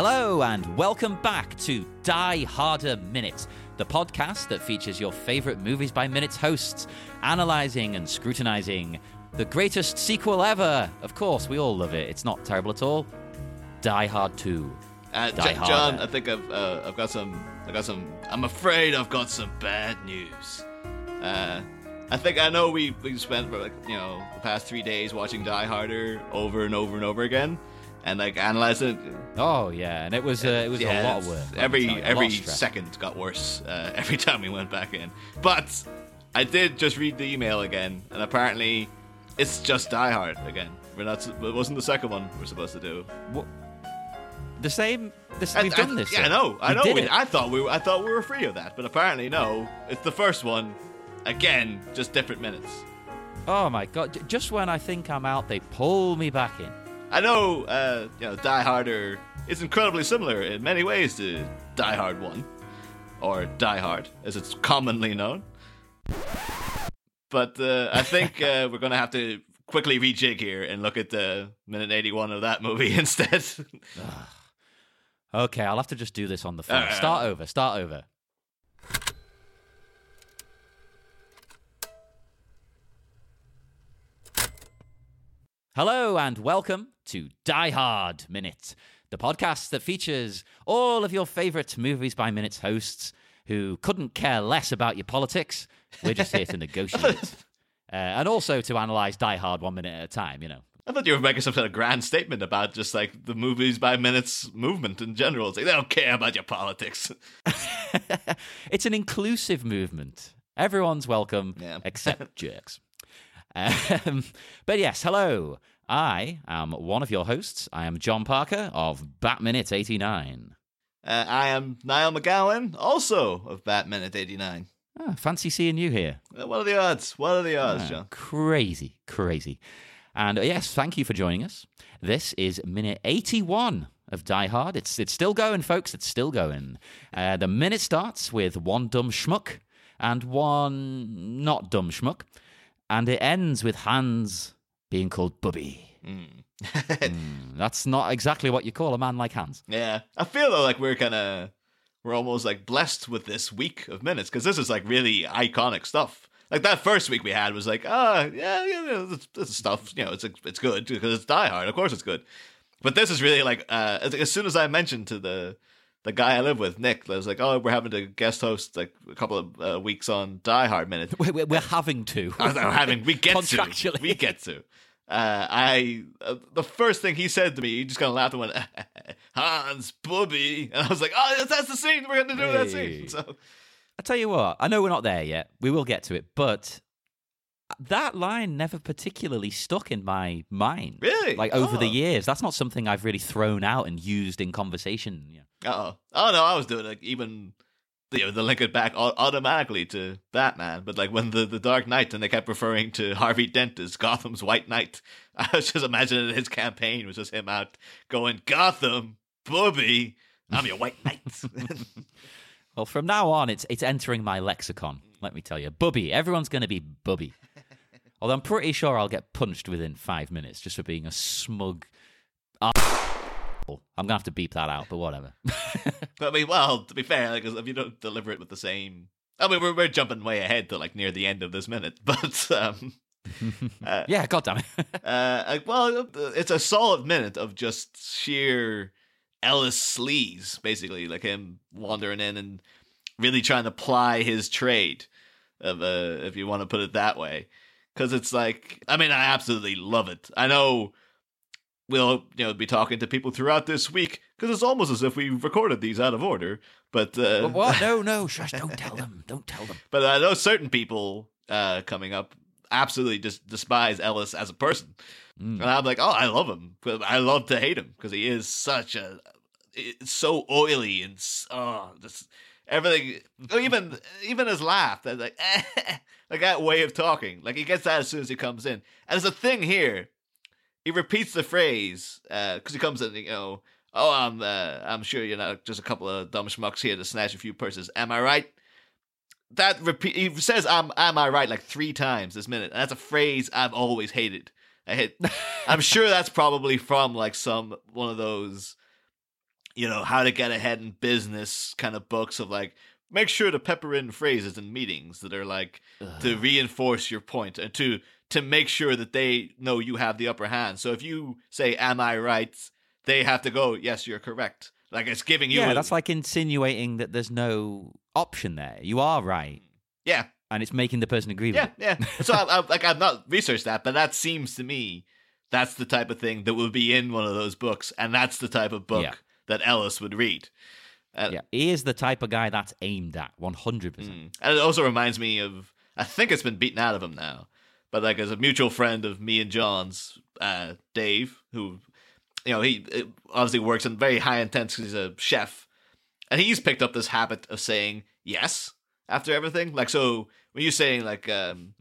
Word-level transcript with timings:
Hello, 0.00 0.42
and 0.42 0.76
welcome 0.76 1.18
back 1.22 1.58
to 1.58 1.84
Die 2.04 2.44
Harder 2.44 2.96
Minutes, 2.98 3.48
the 3.78 3.84
podcast 3.84 4.46
that 4.46 4.62
features 4.62 5.00
your 5.00 5.10
favorite 5.10 5.58
movies 5.58 5.90
by 5.90 6.06
minutes 6.06 6.36
hosts, 6.36 6.86
analyzing 7.24 7.96
and 7.96 8.08
scrutinizing 8.08 9.00
the 9.32 9.44
greatest 9.44 9.98
sequel 9.98 10.44
ever. 10.44 10.88
Of 11.02 11.16
course, 11.16 11.48
we 11.48 11.58
all 11.58 11.76
love 11.76 11.94
it. 11.94 12.08
It's 12.08 12.24
not 12.24 12.44
terrible 12.44 12.70
at 12.70 12.80
all. 12.80 13.06
Die 13.80 14.06
Hard 14.06 14.38
2. 14.38 14.72
Uh, 15.14 15.32
Die 15.32 15.52
J- 15.54 15.66
John. 15.66 15.98
I 15.98 16.06
think 16.06 16.28
I've 16.28 16.48
uh, 16.48 16.82
I've 16.84 16.96
got 16.96 17.10
some 17.10 17.44
I 17.66 17.72
got 17.72 17.84
some 17.84 18.06
I'm 18.30 18.44
afraid 18.44 18.94
I've 18.94 19.10
got 19.10 19.28
some 19.28 19.50
bad 19.58 19.96
news. 20.04 20.64
Uh, 21.20 21.60
I 22.08 22.16
think 22.16 22.38
I 22.38 22.50
know 22.50 22.70
we 22.70 22.94
we 23.02 23.18
spent 23.18 23.50
like 23.50 23.72
you 23.88 23.96
know 23.96 24.22
the 24.36 24.40
past 24.42 24.68
three 24.68 24.82
days 24.82 25.12
watching 25.12 25.42
Die 25.42 25.64
Harder 25.64 26.22
over 26.30 26.64
and 26.64 26.72
over 26.72 26.94
and 26.94 27.04
over 27.04 27.22
again, 27.22 27.58
and 28.10 28.18
like 28.18 28.36
analyzing 28.36 28.96
it. 28.96 28.98
Oh 29.36 29.68
yeah, 29.68 30.04
and 30.04 30.14
it 30.14 30.24
was 30.24 30.44
uh, 30.44 30.48
it 30.48 30.68
was 30.68 30.80
yeah, 30.80 31.02
a 31.02 31.04
lot 31.04 31.18
of 31.22 31.28
work. 31.28 31.44
Every 31.56 31.86
tell 31.86 31.96
you, 31.96 32.00
a 32.00 32.02
lot 32.02 32.10
every 32.10 32.30
second 32.30 32.98
got 32.98 33.16
worse 33.16 33.62
uh, 33.62 33.92
every 33.96 34.16
time 34.16 34.40
we 34.40 34.48
went 34.48 34.70
back 34.70 34.94
in. 34.94 35.10
But 35.42 35.84
I 36.34 36.44
did 36.44 36.78
just 36.78 36.96
read 36.96 37.18
the 37.18 37.24
email 37.24 37.60
again, 37.60 38.02
and 38.10 38.22
apparently 38.22 38.88
it's 39.36 39.60
just 39.60 39.90
Die 39.90 40.10
Hard 40.10 40.36
again. 40.46 40.70
We're 40.96 41.04
not. 41.04 41.26
It 41.26 41.54
wasn't 41.54 41.76
the 41.76 41.82
second 41.82 42.10
one 42.10 42.28
we're 42.38 42.46
supposed 42.46 42.72
to 42.72 42.80
do. 42.80 43.04
What- 43.32 43.46
the 44.60 44.70
same. 44.70 45.12
This, 45.38 45.54
I- 45.54 45.62
we've 45.62 45.72
I- 45.72 45.76
done 45.76 45.94
this. 45.94 46.12
Yeah, 46.12 46.24
I 46.24 46.28
know. 46.28 46.58
I 46.60 46.74
know. 46.74 46.82
We. 46.92 47.08
I 47.08 47.24
thought 47.24 47.50
we. 47.50 47.60
Were, 47.60 47.70
I 47.70 47.78
thought 47.78 48.04
we 48.04 48.10
were 48.10 48.22
free 48.22 48.44
of 48.44 48.54
that, 48.54 48.74
but 48.74 48.84
apparently 48.84 49.28
no. 49.28 49.68
It's 49.88 50.02
the 50.02 50.12
first 50.12 50.42
one. 50.42 50.74
Again, 51.26 51.80
just 51.94 52.12
different 52.12 52.40
minutes. 52.40 52.72
Oh 53.46 53.68
my 53.70 53.86
god! 53.86 54.28
Just 54.28 54.50
when 54.50 54.68
I 54.68 54.78
think 54.78 55.10
I'm 55.10 55.24
out, 55.24 55.48
they 55.48 55.60
pull 55.60 56.16
me 56.16 56.30
back 56.30 56.58
in. 56.58 56.70
I 57.10 57.20
know. 57.20 57.64
Uh, 57.64 58.08
you 58.20 58.26
know, 58.26 58.36
Die 58.36 58.62
Harder 58.62 59.18
is 59.46 59.62
incredibly 59.62 60.04
similar 60.04 60.42
in 60.42 60.62
many 60.62 60.82
ways 60.82 61.16
to 61.16 61.44
Die 61.74 61.94
Hard 61.94 62.20
One, 62.20 62.44
or 63.20 63.46
Die 63.46 63.78
Hard 63.78 64.08
as 64.24 64.36
it's 64.36 64.54
commonly 64.54 65.14
known. 65.14 65.42
But 67.30 67.58
uh, 67.58 67.88
I 67.92 68.02
think 68.02 68.42
uh, 68.42 68.68
we're 68.70 68.78
going 68.78 68.92
to 68.92 68.98
have 68.98 69.10
to 69.12 69.40
quickly 69.66 69.98
rejig 69.98 70.40
here 70.40 70.62
and 70.62 70.82
look 70.82 70.96
at 70.96 71.10
the 71.10 71.50
minute 71.66 71.90
eighty-one 71.90 72.30
of 72.30 72.42
that 72.42 72.62
movie 72.62 72.92
instead. 72.98 73.44
Okay, 75.32 75.62
I'll 75.62 75.76
have 75.76 75.88
to 75.88 75.96
just 75.96 76.14
do 76.14 76.26
this 76.26 76.44
on 76.44 76.56
the 76.56 76.62
phone. 76.62 76.82
Uh, 76.82 76.92
start 76.92 77.24
over. 77.24 77.46
Start 77.46 77.80
over. 77.80 78.04
Hello 85.74 86.18
and 86.18 86.38
welcome 86.38 86.88
to 87.08 87.28
Die 87.44 87.70
Hard 87.70 88.24
Minute, 88.28 88.74
the 89.10 89.18
podcast 89.18 89.70
that 89.70 89.82
features 89.82 90.44
all 90.66 91.04
of 91.04 91.12
your 91.12 91.26
favorite 91.26 91.76
movies 91.78 92.14
by 92.14 92.30
minutes 92.30 92.60
hosts 92.60 93.12
who 93.46 93.78
couldn't 93.82 94.14
care 94.14 94.40
less 94.40 94.72
about 94.72 94.96
your 94.96 95.04
politics. 95.04 95.66
We're 96.02 96.14
just 96.14 96.34
here 96.36 96.44
to 96.46 96.56
negotiate. 96.58 97.34
Uh, 97.90 97.96
and 97.96 98.28
also 98.28 98.60
to 98.60 98.76
analyze 98.76 99.16
Die 99.16 99.36
Hard 99.36 99.62
one 99.62 99.74
minute 99.74 99.94
at 99.94 100.04
a 100.04 100.08
time, 100.08 100.42
you 100.42 100.48
know. 100.48 100.60
I 100.86 100.92
thought 100.92 101.06
you 101.06 101.12
were 101.14 101.20
making 101.20 101.42
some 101.42 101.52
sort 101.52 101.66
of 101.66 101.72
grand 101.72 102.02
statement 102.04 102.42
about 102.42 102.72
just 102.72 102.94
like 102.94 103.24
the 103.26 103.34
movies 103.34 103.78
by 103.78 103.96
minutes 103.96 104.50
movement 104.54 105.00
in 105.02 105.14
general. 105.14 105.48
It's 105.48 105.56
like 105.58 105.66
they 105.66 105.72
don't 105.72 105.90
care 105.90 106.14
about 106.14 106.34
your 106.34 106.44
politics. 106.44 107.10
it's 108.70 108.86
an 108.86 108.94
inclusive 108.94 109.64
movement. 109.64 110.34
Everyone's 110.56 111.06
welcome, 111.06 111.54
Yeah. 111.60 111.78
except 111.84 112.36
jerks. 112.36 112.80
Um, 113.54 114.24
but 114.66 114.78
yes, 114.78 115.02
hello. 115.02 115.58
I 115.88 116.40
am 116.46 116.72
one 116.72 117.02
of 117.02 117.10
your 117.10 117.24
hosts. 117.24 117.68
I 117.72 117.86
am 117.86 117.98
John 117.98 118.24
Parker 118.24 118.70
of 118.74 119.20
Bat 119.20 119.40
Minute 119.40 119.72
89. 119.72 120.54
Uh, 121.06 121.24
I 121.26 121.48
am 121.48 121.78
Niall 121.84 122.12
McGowan, 122.12 122.74
also 122.78 123.42
of 123.46 123.64
Bat 123.64 123.88
Minute 123.88 124.14
89. 124.14 124.66
Ah, 125.00 125.14
fancy 125.16 125.48
seeing 125.48 125.78
you 125.78 125.90
here. 125.90 126.20
Uh, 126.38 126.46
what 126.46 126.60
are 126.60 126.64
the 126.64 126.78
odds? 126.78 127.12
What 127.12 127.36
are 127.36 127.42
the 127.42 127.56
odds, 127.56 127.84
Ah, 127.84 127.88
John? 127.88 128.06
Crazy, 128.10 128.96
crazy. 129.06 129.58
And 130.14 130.38
uh, 130.38 130.42
yes, 130.42 130.74
thank 130.74 130.98
you 130.98 131.04
for 131.04 131.12
joining 131.14 131.44
us. 131.44 131.64
This 132.02 132.32
is 132.34 132.60
minute 132.64 132.98
81 133.04 133.86
of 134.10 134.24
Die 134.24 134.46
Hard. 134.48 134.76
It's, 134.76 134.98
it's 134.98 135.12
still 135.12 135.32
going, 135.34 135.62
folks. 135.62 135.94
It's 135.94 136.06
still 136.06 136.30
going. 136.30 136.78
Uh, 137.14 137.36
the 137.36 137.48
minute 137.48 137.80
starts 137.80 138.32
with 138.32 138.56
one 138.56 138.88
dumb 138.88 139.10
schmuck 139.10 139.58
and 140.00 140.24
one 140.24 141.42
not 141.44 141.70
dumb 141.70 141.90
schmuck. 141.90 142.22
And 142.90 143.08
it 143.08 143.18
ends 143.22 143.62
with 143.62 143.76
Hans 143.76 144.54
being 144.90 145.10
called 145.10 145.40
Bubby. 145.40 145.87
Hmm, 146.04 146.24
that's 147.56 147.86
not 147.86 148.12
exactly 148.12 148.50
what 148.50 148.64
you 148.64 148.72
call 148.72 148.94
a 148.94 148.98
man 148.98 149.16
like 149.16 149.32
Hans. 149.32 149.62
yeah, 149.68 150.00
I 150.16 150.24
feel 150.24 150.50
though 150.50 150.62
like 150.62 150.78
we're 150.78 150.94
kind 150.94 151.14
of 151.14 151.50
we're 152.04 152.14
almost 152.14 152.44
like 152.44 152.64
blessed 152.66 153.08
with 153.08 153.26
this 153.26 153.52
week 153.52 153.88
of 153.88 154.02
minutes 154.02 154.30
because 154.30 154.44
this 154.44 154.58
is 154.58 154.70
like 154.70 154.88
really 154.88 155.22
iconic 155.24 155.84
stuff. 155.86 156.28
Like 156.50 156.62
that 156.62 156.78
first 156.80 157.10
week 157.10 157.24
we 157.24 157.32
had 157.32 157.52
was 157.52 157.66
like, 157.66 157.84
ah, 157.86 158.24
yeah, 158.32 158.64
yeah, 158.64 158.84
yeah 158.86 159.06
this, 159.08 159.28
this 159.34 159.56
stuff, 159.56 159.92
you 159.96 160.04
know, 160.04 160.12
it's 160.12 160.24
it's 160.44 160.58
good 160.58 160.86
because 160.86 161.12
it's 161.14 161.24
Die 161.26 161.48
Hard. 161.48 161.68
Of 161.68 161.74
course, 161.74 161.92
it's 161.92 162.02
good. 162.02 162.22
But 162.80 162.94
this 162.94 163.10
is 163.10 163.20
really 163.20 163.42
like, 163.42 163.64
uh, 163.68 163.98
as, 164.00 164.14
as 164.14 164.30
soon 164.32 164.46
as 164.46 164.54
I 164.56 164.66
mentioned 164.68 165.08
to 165.08 165.18
the 165.18 165.56
the 166.04 166.12
guy 166.12 166.36
I 166.36 166.40
live 166.40 166.58
with, 166.60 166.78
Nick, 166.78 167.10
I 167.10 167.16
was 167.16 167.26
like, 167.26 167.40
oh, 167.40 167.58
we're 167.58 167.72
having 167.72 167.90
to 167.90 168.06
guest 168.06 168.40
host 168.40 168.76
like 168.76 168.94
a 169.10 169.14
couple 169.16 169.36
of 169.36 169.60
uh, 169.60 169.80
weeks 169.80 170.08
on 170.08 170.40
Die 170.44 170.66
Hard 170.68 170.88
minute. 170.88 171.12
We're, 171.18 171.44
we're- 171.44 171.60
having 171.60 172.04
to. 172.06 172.32
I 172.38 172.46
was 172.46 172.56
having 172.56 173.04
we 173.04 173.14
get 173.14 173.36
to 173.44 173.92
we 174.00 174.14
get 174.14 174.38
to. 174.44 174.62
Uh, 175.08 175.46
I 175.48 176.04
uh, 176.20 176.34
the 176.52 176.62
first 176.62 177.00
thing 177.00 177.14
he 177.14 177.28
said 177.28 177.56
to 177.56 177.62
me, 177.62 177.68
he 177.78 177.84
just 177.84 177.98
kind 177.98 178.08
of 178.10 178.14
laughed 178.14 178.34
and 178.34 178.40
went, 178.40 178.52
"Hans, 179.34 179.92
Bubby," 180.02 180.70
and 180.72 180.86
I 180.86 180.88
was 180.88 181.00
like, 181.00 181.12
"Oh, 181.16 181.34
that's, 181.38 181.50
that's 181.50 181.68
the 181.68 181.76
scene. 181.76 182.04
We're 182.08 182.22
going 182.24 182.36
to 182.36 182.46
do 182.46 182.52
that 182.52 182.70
scene." 182.70 183.08
So 183.08 183.36
I 183.98 184.02
tell 184.02 184.16
you 184.16 184.28
what, 184.28 184.56
I 184.60 184.68
know 184.68 184.82
we're 184.82 184.90
not 184.90 185.02
there 185.04 185.22
yet. 185.22 185.50
We 185.60 185.70
will 185.70 185.84
get 185.84 186.02
to 186.04 186.14
it, 186.14 186.26
but 186.34 186.80
that 187.80 188.14
line 188.14 188.56
never 188.56 188.78
particularly 188.78 189.50
stuck 189.50 189.90
in 189.90 190.04
my 190.04 190.44
mind. 190.50 190.98
Really? 191.00 191.36
Like 191.36 191.52
over 191.54 191.76
the 191.78 191.86
Oh. 191.86 191.90
years, 191.90 192.26
that's 192.26 192.42
not 192.42 192.54
something 192.54 192.86
I've 192.86 193.04
really 193.04 193.18
thrown 193.18 193.64
out 193.64 193.86
and 193.86 193.98
used 193.98 194.40
in 194.40 194.52
conversation. 194.52 195.26
Yeah. 195.30 195.40
oh, 195.72 195.96
oh 196.14 196.30
no, 196.32 196.44
I 196.44 196.54
was 196.56 196.66
doing 196.66 196.84
like 196.84 197.02
even 197.02 197.52
you 198.12 198.20
know 198.20 198.30
the 198.30 198.42
link 198.42 198.60
it 198.60 198.72
back 198.72 198.94
automatically 198.96 199.84
to 199.86 200.18
Batman, 200.32 200.82
but 200.84 200.96
like 200.96 201.10
when 201.10 201.30
the 201.30 201.46
the 201.46 201.60
Dark 201.60 201.86
Knight 201.86 202.14
and 202.14 202.22
they 202.22 202.28
kept 202.28 202.48
referring 202.48 202.90
to 202.92 203.14
Harvey 203.14 203.46
Dent 203.46 203.78
as 203.78 203.96
Gotham's 203.96 204.42
White 204.42 204.68
Knight, 204.68 205.02
I 205.36 205.48
was 205.52 205.72
just 205.72 205.84
imagining 205.84 206.34
his 206.34 206.48
campaign 206.48 207.06
was 207.06 207.16
just 207.16 207.34
him 207.34 207.48
out 207.48 207.76
going 208.08 208.42
Gotham, 208.46 209.16
Bubby. 209.44 210.16
I'm 210.50 210.66
your 210.66 210.78
White 210.78 211.04
Knight. 211.04 211.20
Well, 212.78 212.86
from 212.86 213.06
now 213.06 213.32
on, 213.32 213.50
it's 213.50 213.66
it's 213.68 213.82
entering 213.82 214.22
my 214.22 214.38
lexicon. 214.38 215.02
Let 215.20 215.34
me 215.34 215.40
tell 215.40 215.58
you, 215.58 215.68
Bubby. 215.68 216.12
Everyone's 216.12 216.48
going 216.48 216.62
to 216.62 216.68
be 216.68 216.78
Bubby. 216.78 217.32
Although 218.22 218.34
I'm 218.34 218.40
pretty 218.40 218.70
sure 218.70 218.96
I'll 218.96 219.08
get 219.08 219.32
punched 219.32 219.68
within 219.68 219.96
five 219.96 220.30
minutes 220.30 220.60
just 220.60 220.76
for 220.76 220.84
being 220.84 221.04
a 221.04 221.10
smug. 221.10 221.86
arsehole. 222.62 223.17
I'm 223.96 224.06
gonna 224.06 224.14
have 224.14 224.24
to 224.24 224.30
beep 224.30 224.54
that 224.54 224.68
out, 224.68 224.86
but 224.88 224.98
whatever. 224.98 225.34
But 226.18 226.28
I 226.28 226.30
mean, 226.32 226.48
well, 226.48 226.84
to 226.84 226.94
be 226.94 227.04
fair, 227.04 227.30
like, 227.30 227.44
if 227.44 227.66
you 227.66 227.72
don't 227.72 228.00
deliver 228.00 228.32
it 228.32 228.40
with 228.40 228.48
the 228.48 228.56
same, 228.56 229.08
I 229.38 229.46
mean, 229.46 229.60
we're 229.60 229.74
we're 229.74 229.88
jumping 229.88 230.24
way 230.24 230.40
ahead 230.40 230.68
to 230.70 230.78
like 230.78 230.96
near 230.96 231.12
the 231.12 231.26
end 231.26 231.42
of 231.42 231.52
this 231.52 231.68
minute, 231.68 232.00
but 232.04 232.50
um, 232.50 232.94
uh, 233.84 234.04
yeah, 234.08 234.26
goddamn 234.26 234.58
it. 234.58 234.86
uh, 235.04 235.44
like, 235.46 235.66
well, 235.66 236.08
it's 236.34 236.50
a 236.50 236.58
solid 236.58 237.06
minute 237.06 237.36
of 237.36 237.54
just 237.54 237.96
sheer 237.96 238.92
Ellis 239.42 239.78
sleaze, 239.80 240.60
basically, 240.60 241.06
like 241.06 241.22
him 241.22 241.60
wandering 241.72 242.20
in 242.20 242.36
and 242.36 242.60
really 243.18 243.40
trying 243.40 243.64
to 243.64 243.70
ply 243.70 244.22
his 244.22 244.48
trade, 244.48 245.06
of 245.60 245.82
uh, 245.82 246.24
if 246.24 246.36
you 246.36 246.46
want 246.46 246.62
to 246.62 246.66
put 246.66 246.80
it 246.80 246.94
that 246.94 247.16
way, 247.16 247.46
because 247.94 248.12
it's 248.12 248.32
like, 248.32 248.82
I 248.88 248.96
mean, 248.96 249.12
I 249.12 249.26
absolutely 249.26 249.76
love 249.76 250.08
it. 250.08 250.30
I 250.36 250.48
know 250.48 250.94
we'll 251.88 252.24
you 252.36 252.44
know 252.44 252.54
be 252.54 252.66
talking 252.66 252.98
to 253.00 253.06
people 253.06 253.30
throughout 253.30 253.66
this 253.66 253.90
week 253.90 254.20
because 254.36 254.54
it's 254.54 254.62
almost 254.62 254.90
as 254.90 255.02
if 255.02 255.16
we 255.16 255.30
recorded 255.30 255.80
these 255.80 255.98
out 256.00 256.14
of 256.14 256.22
order. 256.22 256.60
But 256.92 257.18
uh, 257.18 257.48
what? 257.48 257.80
No, 257.80 258.02
no, 258.02 258.26
shush! 258.28 258.52
Don't 258.52 258.76
tell 258.78 258.96
them. 258.96 259.24
Don't 259.26 259.46
tell 259.46 259.64
them. 259.64 259.76
but 259.90 260.04
I 260.04 260.18
know 260.18 260.34
certain 260.34 260.68
people 260.70 261.28
uh, 261.48 261.82
coming 261.82 262.12
up 262.12 262.34
absolutely 262.70 263.18
just 263.18 263.46
despise 263.46 263.98
Ellis 264.00 264.34
as 264.34 264.50
a 264.50 264.54
person, 264.54 264.94
Mm. 265.40 265.60
and 265.60 265.64
I'm 265.64 265.84
like, 265.84 266.00
oh, 266.00 266.10
I 266.10 266.26
love 266.26 266.48
him. 266.48 266.74
But 266.80 267.00
I 267.04 267.18
love 267.18 267.46
to 267.46 267.60
hate 267.60 267.78
him 267.78 267.94
because 267.96 268.10
he 268.10 268.26
is 268.26 268.48
such 268.48 268.96
a 268.96 269.20
it's 269.72 270.10
so 270.10 270.44
oily 270.50 271.02
and 271.02 271.16
oh, 271.52 271.92
just 272.02 272.26
everything. 272.66 273.20
Even 273.56 273.96
even 274.26 274.48
his 274.48 274.60
laugh, 274.60 275.04
like 275.04 275.38
like 276.30 276.40
that 276.40 276.60
way 276.62 276.82
of 276.82 276.92
talking, 276.92 277.40
like 277.42 277.54
he 277.56 277.62
gets 277.64 277.84
that 277.84 278.00
as 278.00 278.08
soon 278.08 278.18
as 278.20 278.28
he 278.28 278.34
comes 278.34 278.66
in. 278.66 278.82
And 279.06 279.10
there's 279.10 279.24
a 279.24 279.30
thing 279.30 279.62
here. 279.62 280.08
He 280.84 280.90
repeats 280.90 281.32
the 281.32 281.42
phrase 281.42 282.20
because 282.24 282.72
he 282.72 282.78
comes 282.78 283.02
in, 283.02 283.14
you 283.14 283.30
know. 283.30 283.62
Oh, 283.94 284.12
I'm 284.12 284.42
uh, 284.42 284.80
I'm 284.84 285.02
sure 285.02 285.24
you're 285.24 285.38
not 285.38 285.64
just 285.64 285.80
a 285.80 285.82
couple 285.82 286.08
of 286.08 286.30
dumb 286.30 286.48
schmucks 286.48 286.80
here 286.80 286.96
to 286.96 287.04
snatch 287.04 287.34
a 287.34 287.38
few 287.38 287.54
purses. 287.54 287.90
Am 287.96 288.12
I 288.12 288.20
right? 288.20 288.52
That 289.52 289.80
repeat. 289.80 290.14
He 290.14 290.34
says, 290.40 290.66
"Am 290.66 290.92
am 290.96 291.18
I 291.18 291.28
right?" 291.30 291.48
like 291.48 291.62
three 291.62 291.92
times 291.92 292.34
this 292.34 292.48
minute. 292.48 292.72
And 292.72 292.80
that's 292.80 292.92
a 292.92 292.96
phrase 292.96 293.48
I've 293.52 293.72
always 293.72 294.10
hated. 294.10 294.50
I 294.86 294.94
hate. 294.94 295.16
I'm 295.68 295.80
sure 295.80 296.08
that's 296.08 296.28
probably 296.28 296.76
from 296.76 297.14
like 297.14 297.34
some 297.34 297.74
one 297.92 298.10
of 298.10 298.18
those 298.18 298.76
you 299.78 299.88
know, 299.88 300.02
how 300.02 300.24
to 300.24 300.32
get 300.32 300.50
ahead 300.50 300.80
in 300.80 300.90
business 300.90 301.72
kind 301.78 301.94
of 301.94 302.08
books 302.08 302.40
of 302.40 302.50
like 302.50 302.74
make 303.12 303.28
sure 303.28 303.48
to 303.48 303.60
pepper 303.60 303.94
in 303.94 304.10
phrases 304.10 304.58
in 304.58 304.72
meetings 304.72 305.20
that 305.20 305.32
are 305.32 305.44
like 305.44 305.80
to 306.20 306.36
reinforce 306.36 307.12
your 307.12 307.20
point 307.20 307.58
and 307.58 307.72
to 307.72 308.00
to 308.30 308.42
make 308.42 308.68
sure 308.68 308.94
that 308.96 309.12
they 309.12 309.50
know 309.58 309.78
you 309.78 309.96
have 309.96 310.18
the 310.18 310.28
upper 310.28 310.46
hand. 310.48 310.78
So 310.78 310.92
if 310.92 311.02
you 311.02 311.36
say 311.50 311.74
am 311.76 312.00
I 312.00 312.18
right, 312.18 312.54
they 313.04 313.24
have 313.24 313.42
to 313.42 313.50
go, 313.50 313.74
yes, 313.74 314.06
you're 314.06 314.18
correct. 314.18 314.70
Like 314.90 315.06
it's 315.06 315.22
giving 315.22 315.50
you 315.50 315.60
yeah, 315.60 315.70
a- 315.72 315.74
that's 315.74 315.92
like 315.92 316.08
insinuating 316.10 316.96
that 316.98 317.12
there's 317.12 317.30
no 317.30 317.94
option 318.14 318.54
there. 318.56 318.78
You 318.82 319.00
are 319.00 319.22
right, 319.22 319.62
yeah, 320.04 320.26
and 320.50 320.62
it's 320.62 320.72
making 320.72 321.00
the 321.00 321.06
person 321.06 321.30
agree 321.30 321.48
with 321.52 321.56
Yeah, 321.56 321.64
it. 321.92 321.98
yeah. 322.00 322.06
So 322.22 322.32
I, 322.34 322.44
I, 322.44 322.66
like 322.66 322.84
I've 322.84 322.98
not 322.98 323.24
researched 323.28 323.64
that, 323.66 323.84
but 323.84 323.92
that 323.94 324.14
seems 324.14 324.54
to 324.56 324.64
me 324.64 325.04
that's 325.50 325.74
the 325.74 325.84
type 325.86 326.10
of 326.10 326.18
thing 326.18 326.44
that 326.44 326.54
would 326.54 326.72
be 326.72 326.94
in 326.94 327.12
one 327.12 327.24
of 327.26 327.34
those 327.34 327.54
books, 327.54 327.92
and 327.98 328.14
that's 328.14 328.38
the 328.38 328.48
type 328.48 328.72
of 328.72 328.86
book 328.86 329.02
Yeah. 329.04 329.14
that 329.46 329.60
Ellis 329.64 330.00
would 330.00 330.14
read. 330.14 330.48
Uh, 331.14 331.30
Yeah, 331.32 331.40
he 331.52 331.70
is 331.70 331.84
the 331.84 331.94
type 331.94 332.22
of 332.22 332.28
guy 332.30 332.48
that's 332.50 332.74
aimed 332.82 333.16
at 333.16 333.32
100%. 333.40 333.54
mm. 333.96 334.30
And 334.40 334.54
it 334.56 334.58
also 334.60 334.82
reminds 334.84 335.18
me 335.18 335.38
of 335.40 335.72
I 335.96 336.04
think 336.04 336.30
it's 336.32 336.42
been 336.42 336.56
beaten 336.56 336.78
out 336.78 336.94
of 336.94 337.02
him 337.02 337.12
now, 337.14 337.48
but 337.90 338.02
like 338.02 338.18
as 338.18 338.30
a 338.30 338.36
mutual 338.36 338.70
friend 338.70 339.04
of 339.04 339.20
me 339.20 339.40
and 339.40 339.50
John's, 339.50 340.18
uh, 340.40 340.74
Dave, 340.94 341.42
who 341.52 341.80
you 342.44 342.52
know 342.52 342.60
he 342.60 342.84
obviously 343.32 343.60
works 343.60 343.86
in 343.86 343.96
very 343.96 344.18
high 344.18 344.40
intense 344.40 344.76
because 344.76 344.92
he's 344.92 345.00
a 345.00 345.14
chef, 345.16 345.66
and 346.30 346.40
he's 346.40 346.60
picked 346.60 346.82
up 346.82 346.92
this 346.92 347.08
habit 347.08 347.46
of 347.50 347.60
saying 347.60 348.04
yes 348.24 348.72
after 349.08 349.32
everything. 349.32 349.72
Like 349.72 349.88
so, 349.88 350.28
when 350.52 350.62
you're 350.62 350.72
saying 350.72 351.04
like, 351.04 351.28
um, 351.28 351.74